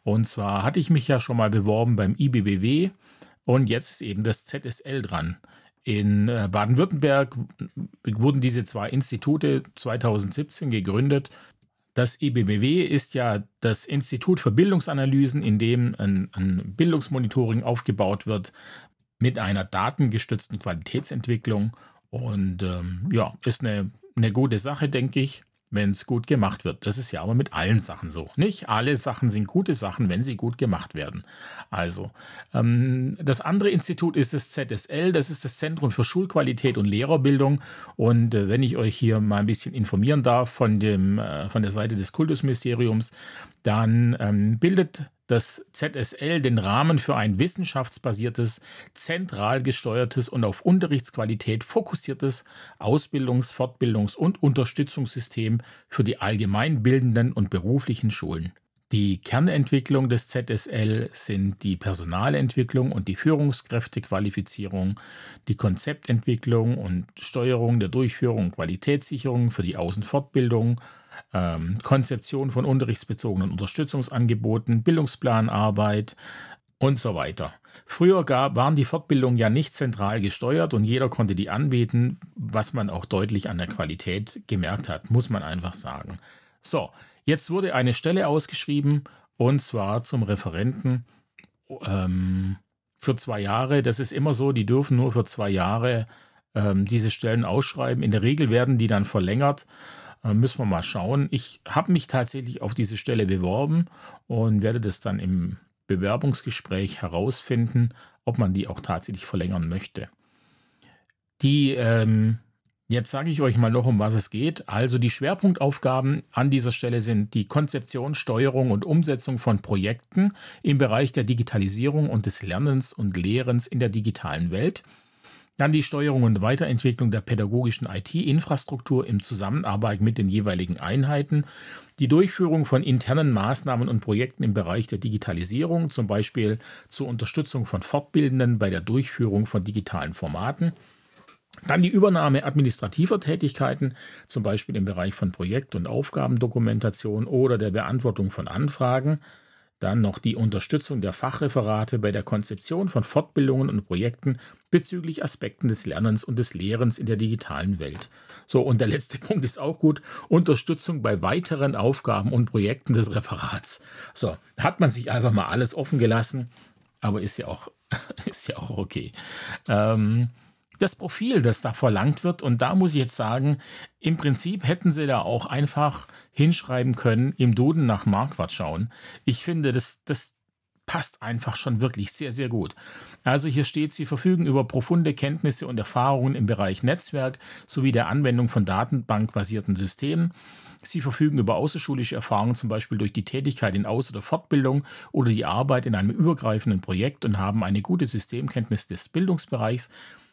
[0.04, 2.90] Und zwar hatte ich mich ja schon mal beworben beim IBBW
[3.44, 5.38] und jetzt ist eben das ZSL dran.
[5.84, 7.36] In äh, Baden-Württemberg
[8.04, 11.30] wurden diese zwei Institute 2017 gegründet.
[11.94, 18.52] Das IBBW ist ja das Institut für Bildungsanalysen, in dem ein, ein Bildungsmonitoring aufgebaut wird
[19.18, 21.76] mit einer datengestützten Qualitätsentwicklung.
[22.10, 26.86] Und ähm, ja, ist eine, eine gute Sache, denke ich wenn es gut gemacht wird.
[26.86, 28.30] Das ist ja aber mit allen Sachen so.
[28.36, 31.24] Nicht alle Sachen sind gute Sachen, wenn sie gut gemacht werden.
[31.70, 32.10] Also,
[32.52, 37.62] ähm, das andere Institut ist das ZSL, das ist das Zentrum für Schulqualität und Lehrerbildung.
[37.96, 41.62] Und äh, wenn ich euch hier mal ein bisschen informieren darf von, dem, äh, von
[41.62, 43.12] der Seite des Kultusministeriums,
[43.62, 48.60] dann ähm, bildet das ZSL den Rahmen für ein wissenschaftsbasiertes,
[48.94, 52.44] zentral gesteuertes und auf Unterrichtsqualität fokussiertes
[52.78, 58.52] Ausbildungs-, Fortbildungs- und Unterstützungssystem für die allgemeinbildenden und beruflichen Schulen.
[58.92, 65.00] Die Kernentwicklung des ZSL sind die Personalentwicklung und die Führungskräftequalifizierung,
[65.48, 70.78] die Konzeptentwicklung und Steuerung der Durchführung und Qualitätssicherung für die Außenfortbildung,
[71.32, 76.16] ähm, Konzeption von unterrichtsbezogenen Unterstützungsangeboten, Bildungsplanarbeit
[76.78, 77.54] und so weiter.
[77.86, 82.72] Früher gab, waren die Fortbildungen ja nicht zentral gesteuert und jeder konnte die anbieten, was
[82.72, 86.18] man auch deutlich an der Qualität gemerkt hat, muss man einfach sagen.
[86.62, 86.90] So,
[87.24, 89.04] jetzt wurde eine Stelle ausgeschrieben
[89.36, 91.04] und zwar zum Referenten
[91.82, 92.56] ähm,
[93.00, 93.82] für zwei Jahre.
[93.82, 96.06] Das ist immer so, die dürfen nur für zwei Jahre
[96.54, 98.02] ähm, diese Stellen ausschreiben.
[98.02, 99.66] In der Regel werden die dann verlängert
[100.24, 101.28] äh, müssen wir mal schauen.
[101.30, 103.86] Ich habe mich tatsächlich auf diese Stelle beworben
[104.26, 107.90] und werde das dann im Bewerbungsgespräch herausfinden,
[108.24, 110.08] ob man die auch tatsächlich verlängern möchte.
[111.42, 112.38] Die, ähm,
[112.88, 114.68] jetzt sage ich euch mal noch, um was es geht.
[114.68, 120.78] Also die Schwerpunktaufgaben an dieser Stelle sind die Konzeption, Steuerung und Umsetzung von Projekten im
[120.78, 124.84] Bereich der Digitalisierung und des Lernens und Lehrens in der digitalen Welt
[125.58, 131.44] dann die Steuerung und Weiterentwicklung der pädagogischen IT-Infrastruktur in Zusammenarbeit mit den jeweiligen Einheiten,
[131.98, 137.66] die Durchführung von internen Maßnahmen und Projekten im Bereich der Digitalisierung, zum Beispiel zur Unterstützung
[137.66, 140.72] von Fortbildenden bei der Durchführung von digitalen Formaten,
[141.66, 143.94] dann die Übernahme administrativer Tätigkeiten,
[144.26, 149.20] zum Beispiel im Bereich von Projekt- und Aufgabendokumentation oder der Beantwortung von Anfragen,
[149.82, 154.38] dann noch die Unterstützung der Fachreferate bei der Konzeption von Fortbildungen und Projekten
[154.70, 158.08] bezüglich Aspekten des Lernens und des Lehrens in der digitalen Welt.
[158.46, 160.02] So, und der letzte Punkt ist auch gut.
[160.28, 163.80] Unterstützung bei weiteren Aufgaben und Projekten des Referats.
[164.14, 166.50] So, hat man sich einfach mal alles offen gelassen,
[167.00, 167.68] aber ist ja auch,
[168.26, 169.12] ist ja auch okay.
[169.68, 170.30] Ähm,
[170.82, 172.42] das Profil, das da verlangt wird.
[172.42, 173.58] Und da muss ich jetzt sagen,
[174.00, 178.92] im Prinzip hätten sie da auch einfach hinschreiben können, im Duden nach Marquardt schauen.
[179.24, 180.34] Ich finde, das, das
[180.84, 182.74] passt einfach schon wirklich sehr, sehr gut.
[183.22, 188.08] Also hier steht, Sie verfügen über profunde Kenntnisse und Erfahrungen im Bereich Netzwerk sowie der
[188.08, 190.34] Anwendung von datenbankbasierten Systemen.
[190.82, 195.30] Sie verfügen über außerschulische Erfahrungen, zum Beispiel durch die Tätigkeit in Aus- oder Fortbildung oder
[195.30, 199.88] die Arbeit in einem übergreifenden Projekt und haben eine gute Systemkenntnis des Bildungsbereichs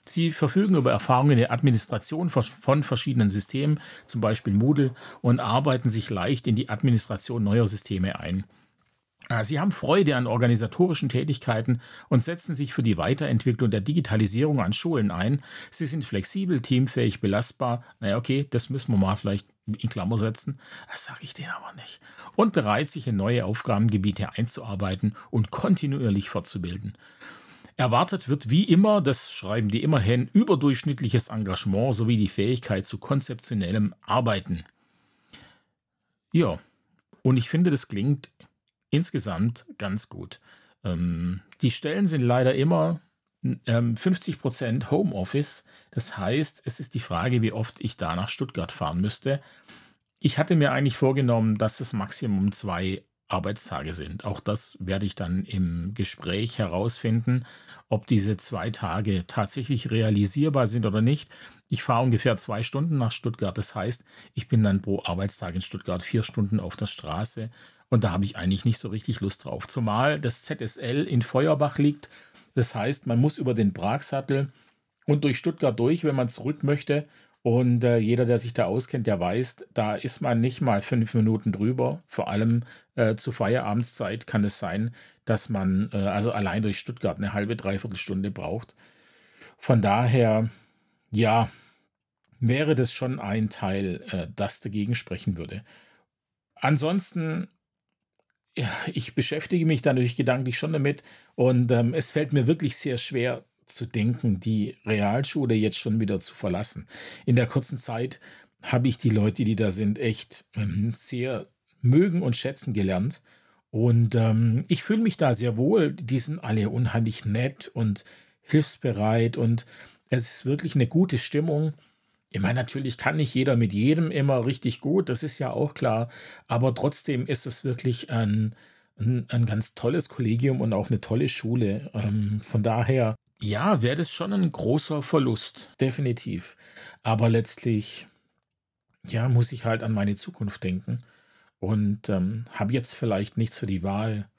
[0.09, 5.89] Sie verfügen über Erfahrungen in der Administration von verschiedenen Systemen, zum Beispiel Moodle, und arbeiten
[5.89, 8.45] sich leicht in die Administration neuer Systeme ein.
[9.27, 14.59] Ah, Sie haben Freude an organisatorischen Tätigkeiten und setzen sich für die Weiterentwicklung der Digitalisierung
[14.59, 15.43] an Schulen ein.
[15.69, 17.83] Sie sind flexibel, teamfähig, belastbar.
[17.99, 20.59] Naja, okay, das müssen wir mal vielleicht in Klammer setzen.
[20.89, 21.99] Das sage ich denen aber nicht.
[22.35, 26.97] Und bereit, sich in neue Aufgabengebiete einzuarbeiten und kontinuierlich fortzubilden.
[27.79, 33.95] Erwartet wird wie immer, das schreiben die immerhin, überdurchschnittliches Engagement sowie die Fähigkeit zu konzeptionellem
[34.01, 34.65] Arbeiten.
[36.33, 36.59] Ja,
[37.21, 38.31] und ich finde, das klingt
[38.89, 40.41] insgesamt ganz gut.
[40.83, 42.99] Ähm, die Stellen sind leider immer
[43.65, 45.63] ähm, 50% Homeoffice.
[45.91, 49.41] Das heißt, es ist die Frage, wie oft ich da nach Stuttgart fahren müsste.
[50.19, 54.25] Ich hatte mir eigentlich vorgenommen, dass das Maximum zwei Arbeitstage sind.
[54.25, 57.45] Auch das werde ich dann im Gespräch herausfinden,
[57.87, 61.29] ob diese zwei Tage tatsächlich realisierbar sind oder nicht.
[61.69, 63.57] Ich fahre ungefähr zwei Stunden nach Stuttgart.
[63.57, 64.03] Das heißt,
[64.33, 67.49] ich bin dann pro Arbeitstag in Stuttgart vier Stunden auf der Straße.
[67.89, 69.67] Und da habe ich eigentlich nicht so richtig Lust drauf.
[69.67, 72.09] Zumal das ZSL in Feuerbach liegt.
[72.55, 74.51] Das heißt, man muss über den Pragsattel
[75.05, 77.07] und durch Stuttgart durch, wenn man zurück möchte.
[77.41, 81.13] Und äh, jeder, der sich da auskennt, der weiß, da ist man nicht mal fünf
[81.13, 82.03] Minuten drüber.
[82.05, 82.63] Vor allem
[82.95, 87.55] äh, zu Feierabendszeit kann es sein, dass man äh, also allein durch Stuttgart eine halbe,
[87.55, 88.75] dreiviertel Stunde braucht.
[89.57, 90.49] Von daher,
[91.11, 91.49] ja,
[92.39, 95.63] wäre das schon ein Teil, äh, das dagegen sprechen würde.
[96.55, 97.47] Ansonsten,
[98.93, 101.03] ich beschäftige mich natürlich gedanklich schon damit
[101.35, 106.19] und ähm, es fällt mir wirklich sehr schwer zu denken, die Realschule jetzt schon wieder
[106.19, 106.87] zu verlassen.
[107.25, 108.19] In der kurzen Zeit
[108.63, 111.47] habe ich die Leute, die da sind, echt ähm, sehr
[111.81, 113.21] mögen und schätzen gelernt.
[113.71, 115.93] Und ähm, ich fühle mich da sehr wohl.
[115.93, 118.03] Die sind alle unheimlich nett und
[118.41, 119.65] hilfsbereit und
[120.09, 121.73] es ist wirklich eine gute Stimmung.
[122.31, 125.73] Ich meine, natürlich kann nicht jeder mit jedem immer richtig gut, das ist ja auch
[125.73, 126.09] klar,
[126.47, 128.55] aber trotzdem ist es wirklich ein,
[128.99, 131.89] ein, ein ganz tolles Kollegium und auch eine tolle Schule.
[131.93, 136.57] Ähm, von daher, ja, wäre das schon ein großer Verlust, definitiv.
[137.03, 138.07] Aber letztlich,
[139.07, 141.03] ja, muss ich halt an meine Zukunft denken
[141.59, 144.29] und ähm, habe jetzt vielleicht nicht so die Wahl,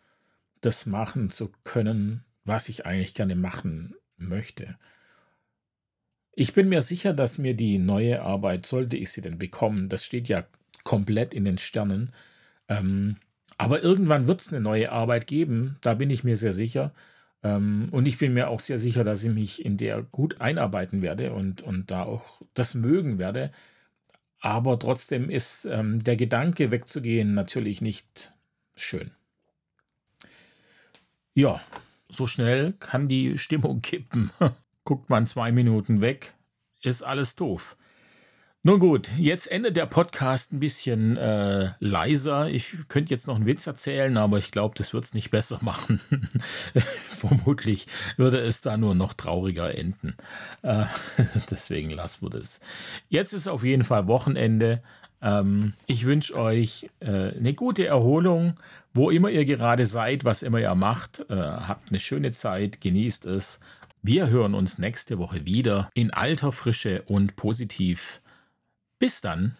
[0.60, 4.78] das machen zu können, was ich eigentlich gerne machen möchte.
[6.32, 10.04] Ich bin mir sicher, dass mir die neue Arbeit, sollte ich sie denn bekommen, das
[10.04, 10.44] steht ja
[10.84, 12.12] komplett in den Sternen,
[12.68, 13.16] ähm,
[13.58, 16.94] aber irgendwann wird es eine neue Arbeit geben, da bin ich mir sehr sicher.
[17.42, 21.02] Ähm, und ich bin mir auch sehr sicher, dass ich mich in der gut einarbeiten
[21.02, 23.50] werde und, und da auch das mögen werde.
[24.40, 28.34] Aber trotzdem ist ähm, der Gedanke wegzugehen natürlich nicht
[28.74, 29.10] schön.
[31.34, 31.60] Ja,
[32.08, 34.30] so schnell kann die Stimmung kippen.
[34.84, 36.34] Guckt man zwei Minuten weg,
[36.82, 37.76] ist alles doof.
[38.62, 42.50] Nun gut, jetzt endet der Podcast ein bisschen äh, leiser.
[42.50, 45.58] Ich könnte jetzt noch einen Witz erzählen, aber ich glaube, das wird es nicht besser
[45.62, 45.98] machen.
[47.08, 47.86] Vermutlich
[48.18, 50.14] würde es da nur noch trauriger enden.
[50.60, 50.84] Äh,
[51.50, 52.60] deswegen lassen wir das.
[53.08, 54.82] Jetzt ist auf jeden Fall Wochenende.
[55.22, 58.56] Ähm, ich wünsche euch äh, eine gute Erholung,
[58.92, 61.24] wo immer ihr gerade seid, was immer ihr macht.
[61.30, 63.58] Äh, habt eine schöne Zeit, genießt es.
[64.02, 68.20] Wir hören uns nächste Woche wieder in alter Frische und positiv.
[69.00, 69.56] Bis dann.